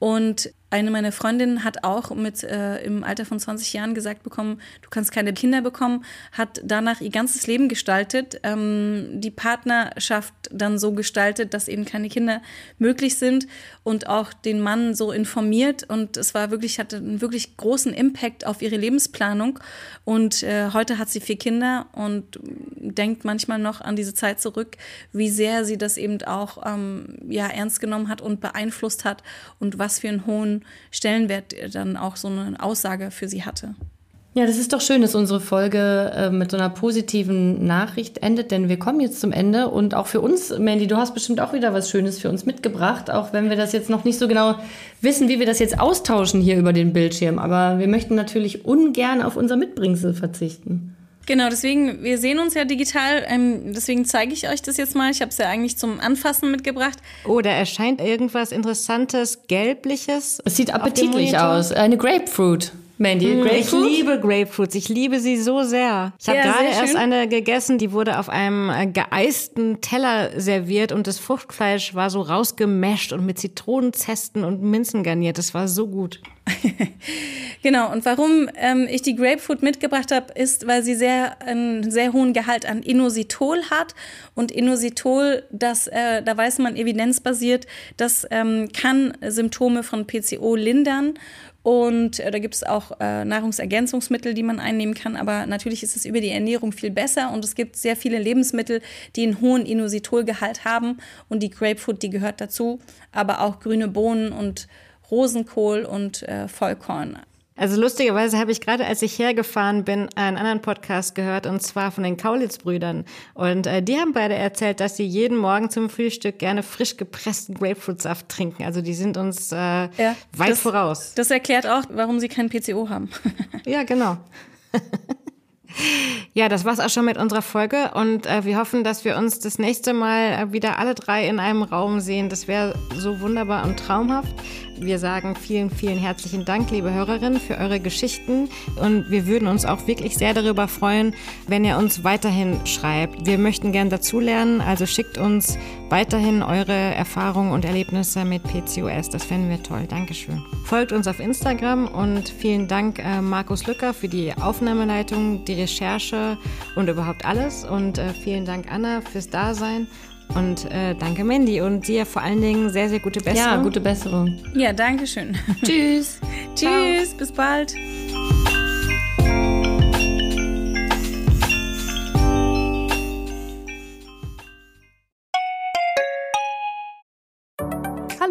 Und 0.00 0.52
eine 0.72 0.90
meiner 0.90 1.12
Freundinnen 1.12 1.64
hat 1.64 1.84
auch 1.84 2.14
mit 2.14 2.42
äh, 2.42 2.82
im 2.82 3.04
Alter 3.04 3.26
von 3.26 3.38
20 3.38 3.74
Jahren 3.74 3.92
gesagt 3.92 4.22
bekommen, 4.22 4.58
du 4.80 4.88
kannst 4.88 5.12
keine 5.12 5.34
Kinder 5.34 5.60
bekommen, 5.60 6.04
hat 6.32 6.62
danach 6.64 7.02
ihr 7.02 7.10
ganzes 7.10 7.46
Leben 7.46 7.68
gestaltet, 7.68 8.40
ähm, 8.42 9.20
die 9.20 9.30
Partnerschaft 9.30 10.32
dann 10.50 10.78
so 10.78 10.92
gestaltet, 10.92 11.52
dass 11.52 11.68
eben 11.68 11.84
keine 11.84 12.08
Kinder 12.08 12.40
möglich 12.78 13.18
sind 13.18 13.46
und 13.82 14.08
auch 14.08 14.32
den 14.32 14.60
Mann 14.60 14.94
so 14.94 15.12
informiert 15.12 15.84
und 15.90 16.16
es 16.16 16.32
war 16.32 16.50
wirklich 16.50 16.78
hatte 16.78 16.96
einen 16.96 17.20
wirklich 17.20 17.58
großen 17.58 17.92
Impact 17.92 18.46
auf 18.46 18.62
ihre 18.62 18.76
Lebensplanung 18.76 19.58
und 20.04 20.42
äh, 20.42 20.70
heute 20.72 20.96
hat 20.96 21.10
sie 21.10 21.20
vier 21.20 21.36
Kinder 21.36 21.86
und 21.92 22.40
denkt 22.42 23.26
manchmal 23.26 23.58
noch 23.58 23.82
an 23.82 23.94
diese 23.94 24.14
Zeit 24.14 24.40
zurück, 24.40 24.78
wie 25.12 25.28
sehr 25.28 25.66
sie 25.66 25.76
das 25.76 25.98
eben 25.98 26.22
auch 26.22 26.62
ähm, 26.64 27.18
ja 27.28 27.46
ernst 27.46 27.78
genommen 27.78 28.08
hat 28.08 28.22
und 28.22 28.40
beeinflusst 28.40 29.04
hat 29.04 29.22
und 29.58 29.78
was 29.78 29.98
für 29.98 30.08
einen 30.08 30.26
hohen 30.26 30.61
Stellenwert 30.90 31.54
dann 31.72 31.96
auch 31.96 32.16
so 32.16 32.28
eine 32.28 32.62
Aussage 32.62 33.10
für 33.10 33.28
sie 33.28 33.44
hatte. 33.44 33.74
Ja, 34.34 34.46
das 34.46 34.56
ist 34.56 34.72
doch 34.72 34.80
schön, 34.80 35.02
dass 35.02 35.14
unsere 35.14 35.40
Folge 35.40 36.10
äh, 36.14 36.30
mit 36.30 36.50
so 36.50 36.56
einer 36.56 36.70
positiven 36.70 37.66
Nachricht 37.66 38.22
endet, 38.22 38.50
denn 38.50 38.70
wir 38.70 38.78
kommen 38.78 39.00
jetzt 39.00 39.20
zum 39.20 39.30
Ende 39.30 39.68
und 39.68 39.94
auch 39.94 40.06
für 40.06 40.22
uns, 40.22 40.58
Mandy, 40.58 40.86
du 40.86 40.96
hast 40.96 41.12
bestimmt 41.12 41.38
auch 41.38 41.52
wieder 41.52 41.74
was 41.74 41.90
Schönes 41.90 42.18
für 42.18 42.30
uns 42.30 42.46
mitgebracht, 42.46 43.10
auch 43.10 43.34
wenn 43.34 43.50
wir 43.50 43.56
das 43.56 43.72
jetzt 43.72 43.90
noch 43.90 44.04
nicht 44.04 44.18
so 44.18 44.28
genau 44.28 44.54
wissen, 45.02 45.28
wie 45.28 45.38
wir 45.38 45.44
das 45.44 45.58
jetzt 45.58 45.78
austauschen 45.78 46.40
hier 46.40 46.56
über 46.56 46.72
den 46.72 46.94
Bildschirm. 46.94 47.38
Aber 47.38 47.78
wir 47.78 47.88
möchten 47.88 48.14
natürlich 48.14 48.64
ungern 48.64 49.20
auf 49.20 49.36
unser 49.36 49.56
Mitbringsel 49.56 50.14
verzichten. 50.14 50.96
Genau, 51.26 51.48
deswegen, 51.48 52.02
wir 52.02 52.18
sehen 52.18 52.38
uns 52.38 52.54
ja 52.54 52.64
digital, 52.64 53.24
ähm, 53.28 53.72
deswegen 53.74 54.04
zeige 54.04 54.32
ich 54.32 54.48
euch 54.48 54.60
das 54.62 54.76
jetzt 54.76 54.96
mal. 54.96 55.10
Ich 55.10 55.20
habe 55.20 55.30
es 55.30 55.38
ja 55.38 55.46
eigentlich 55.46 55.78
zum 55.78 56.00
Anfassen 56.00 56.50
mitgebracht. 56.50 56.98
Oh, 57.24 57.40
da 57.40 57.50
erscheint 57.50 58.00
irgendwas 58.00 58.50
Interessantes, 58.50 59.46
Gelbliches. 59.46 60.40
Es 60.44 60.56
sieht 60.56 60.74
appetitlich 60.74 61.38
aus. 61.38 61.72
Eine 61.72 61.96
Grapefruit. 61.96 62.72
Mandy, 63.02 63.34
mm? 63.34 63.46
Ich 63.48 63.72
liebe 63.72 64.20
Grapefruits. 64.20 64.76
Ich 64.76 64.88
liebe 64.88 65.18
sie 65.18 65.36
so 65.36 65.64
sehr. 65.64 66.12
Ich 66.20 66.28
habe 66.28 66.38
ja, 66.38 66.44
gerade 66.44 66.68
erst 66.68 66.94
eine 66.94 67.26
gegessen, 67.26 67.76
die 67.76 67.90
wurde 67.90 68.20
auf 68.20 68.28
einem 68.28 68.70
äh, 68.70 68.86
geeisten 68.86 69.80
Teller 69.80 70.40
serviert 70.40 70.92
und 70.92 71.08
das 71.08 71.18
Fruchtfleisch 71.18 71.96
war 71.96 72.10
so 72.10 72.20
rausgemasht 72.20 73.12
und 73.12 73.26
mit 73.26 73.40
Zitronenzesten 73.40 74.44
und 74.44 74.62
Minzen 74.62 75.02
garniert. 75.02 75.36
Das 75.36 75.52
war 75.52 75.66
so 75.66 75.88
gut. 75.88 76.20
genau, 77.62 77.92
und 77.92 78.04
warum 78.04 78.48
ähm, 78.56 78.86
ich 78.90 79.02
die 79.02 79.16
Grapefruit 79.16 79.62
mitgebracht 79.62 80.12
habe, 80.12 80.32
ist, 80.34 80.66
weil 80.66 80.82
sie 80.82 80.94
sehr, 80.94 81.40
einen 81.42 81.90
sehr 81.90 82.12
hohen 82.12 82.32
Gehalt 82.32 82.66
an 82.66 82.82
Inositol 82.82 83.62
hat. 83.70 83.94
Und 84.34 84.52
Inositol, 84.52 85.44
das, 85.50 85.88
äh, 85.88 86.22
da 86.22 86.36
weiß 86.36 86.58
man 86.58 86.76
evidenzbasiert, 86.76 87.66
das 87.96 88.26
ähm, 88.30 88.68
kann 88.72 89.16
Symptome 89.26 89.82
von 89.82 90.06
PCO 90.06 90.54
lindern. 90.54 91.14
Und 91.62 92.18
äh, 92.18 92.30
da 92.30 92.38
gibt 92.38 92.54
es 92.54 92.64
auch 92.64 92.92
äh, 93.00 93.24
Nahrungsergänzungsmittel, 93.24 94.34
die 94.34 94.42
man 94.42 94.58
einnehmen 94.58 94.94
kann. 94.94 95.16
Aber 95.16 95.46
natürlich 95.46 95.82
ist 95.82 95.96
es 95.96 96.04
über 96.04 96.20
die 96.20 96.30
Ernährung 96.30 96.72
viel 96.72 96.90
besser. 96.90 97.32
Und 97.32 97.44
es 97.44 97.54
gibt 97.54 97.76
sehr 97.76 97.96
viele 97.96 98.18
Lebensmittel, 98.18 98.82
die 99.14 99.22
einen 99.22 99.40
hohen 99.40 99.64
Inositolgehalt 99.64 100.64
haben. 100.64 100.98
Und 101.28 101.42
die 101.42 101.50
Grapefruit, 101.50 102.02
die 102.02 102.10
gehört 102.10 102.40
dazu. 102.40 102.80
Aber 103.12 103.40
auch 103.40 103.60
grüne 103.60 103.88
Bohnen 103.88 104.32
und 104.32 104.66
Rosenkohl 105.10 105.84
und 105.84 106.22
äh, 106.22 106.48
Vollkorn. 106.48 107.18
Also 107.54 107.80
lustigerweise 107.80 108.38
habe 108.38 108.50
ich 108.50 108.60
gerade, 108.60 108.86
als 108.86 109.02
ich 109.02 109.18
hergefahren 109.18 109.84
bin, 109.84 110.08
einen 110.14 110.36
anderen 110.36 110.62
Podcast 110.62 111.14
gehört 111.14 111.46
und 111.46 111.62
zwar 111.62 111.90
von 111.90 112.02
den 112.02 112.16
Kaulitz-Brüdern. 112.16 113.04
Und 113.34 113.66
äh, 113.66 113.82
die 113.82 113.96
haben 113.96 114.12
beide 114.12 114.34
erzählt, 114.34 114.80
dass 114.80 114.96
sie 114.96 115.04
jeden 115.04 115.36
Morgen 115.36 115.68
zum 115.68 115.90
Frühstück 115.90 116.38
gerne 116.38 116.62
frisch 116.62 116.96
gepressten 116.96 117.54
Grapefruitsaft 117.54 118.28
trinken. 118.28 118.64
Also 118.64 118.80
die 118.80 118.94
sind 118.94 119.16
uns 119.18 119.52
äh, 119.52 119.56
ja, 119.56 120.16
weit 120.34 120.52
das, 120.52 120.60
voraus. 120.60 121.12
Das 121.14 121.30
erklärt 121.30 121.66
auch, 121.66 121.84
warum 121.90 122.20
sie 122.20 122.28
kein 122.28 122.48
PCO 122.48 122.88
haben. 122.88 123.10
ja, 123.66 123.82
genau. 123.82 124.16
Ja, 126.34 126.48
das 126.48 126.64
war's 126.64 126.80
auch 126.80 126.88
schon 126.88 127.04
mit 127.04 127.16
unserer 127.16 127.42
Folge 127.42 127.92
und 127.94 128.26
äh, 128.26 128.44
wir 128.44 128.58
hoffen, 128.58 128.84
dass 128.84 129.04
wir 129.04 129.16
uns 129.16 129.38
das 129.38 129.58
nächste 129.58 129.92
Mal 129.92 130.32
äh, 130.32 130.52
wieder 130.52 130.78
alle 130.78 130.94
drei 130.94 131.26
in 131.26 131.40
einem 131.40 131.62
Raum 131.62 132.00
sehen. 132.00 132.28
Das 132.28 132.48
wäre 132.48 132.74
so 132.96 133.20
wunderbar 133.20 133.64
und 133.64 133.78
traumhaft. 133.78 134.34
Wir 134.78 134.98
sagen 134.98 135.36
vielen, 135.36 135.70
vielen 135.70 135.98
herzlichen 135.98 136.44
Dank, 136.44 136.70
liebe 136.70 136.92
Hörerinnen, 136.92 137.38
für 137.38 137.56
eure 137.58 137.78
Geschichten 137.80 138.48
und 138.80 139.10
wir 139.10 139.26
würden 139.26 139.48
uns 139.48 139.64
auch 139.64 139.86
wirklich 139.86 140.16
sehr 140.16 140.34
darüber 140.34 140.66
freuen, 140.68 141.14
wenn 141.46 141.64
ihr 141.64 141.76
uns 141.76 142.04
weiterhin 142.04 142.66
schreibt. 142.66 143.26
Wir 143.26 143.38
möchten 143.38 143.72
gern 143.72 143.90
dazulernen, 143.90 144.60
also 144.60 144.86
schickt 144.86 145.18
uns 145.18 145.58
weiterhin 145.88 146.42
eure 146.42 146.72
Erfahrungen 146.72 147.52
und 147.52 147.64
Erlebnisse 147.64 148.24
mit 148.24 148.42
PCOS. 148.44 149.10
Das 149.10 149.24
fänden 149.24 149.50
wir 149.50 149.62
toll. 149.62 149.86
Dankeschön. 149.88 150.42
Folgt 150.64 150.92
uns 150.92 151.06
auf 151.06 151.20
Instagram 151.20 151.86
und 151.86 152.28
vielen 152.28 152.66
Dank 152.66 152.98
äh, 152.98 153.20
Markus 153.20 153.66
Lücker 153.66 153.92
für 153.92 154.08
die 154.08 154.32
Aufnahmeleitung, 154.34 155.44
die 155.44 155.54
Recherche 155.54 156.38
und 156.76 156.88
überhaupt 156.88 157.24
alles. 157.24 157.64
Und 157.64 157.98
äh, 157.98 158.08
vielen 158.14 158.46
Dank, 158.46 158.72
Anna, 158.72 159.00
fürs 159.02 159.28
Dasein. 159.28 159.86
Und 160.34 160.70
äh, 160.70 160.94
danke, 160.94 161.24
Mandy. 161.24 161.60
Und 161.60 161.86
dir 161.86 162.06
vor 162.06 162.22
allen 162.22 162.40
Dingen 162.40 162.70
sehr, 162.70 162.88
sehr 162.88 163.00
gute 163.00 163.20
Besserung. 163.20 163.52
Ja, 163.52 163.62
gute 163.62 163.80
Besserung. 163.80 164.38
Ja, 164.54 164.72
danke 164.72 165.06
schön. 165.06 165.36
Tschüss. 165.62 166.20
Tschüss, 166.54 167.14
bis 167.14 167.32
bald. 167.32 167.74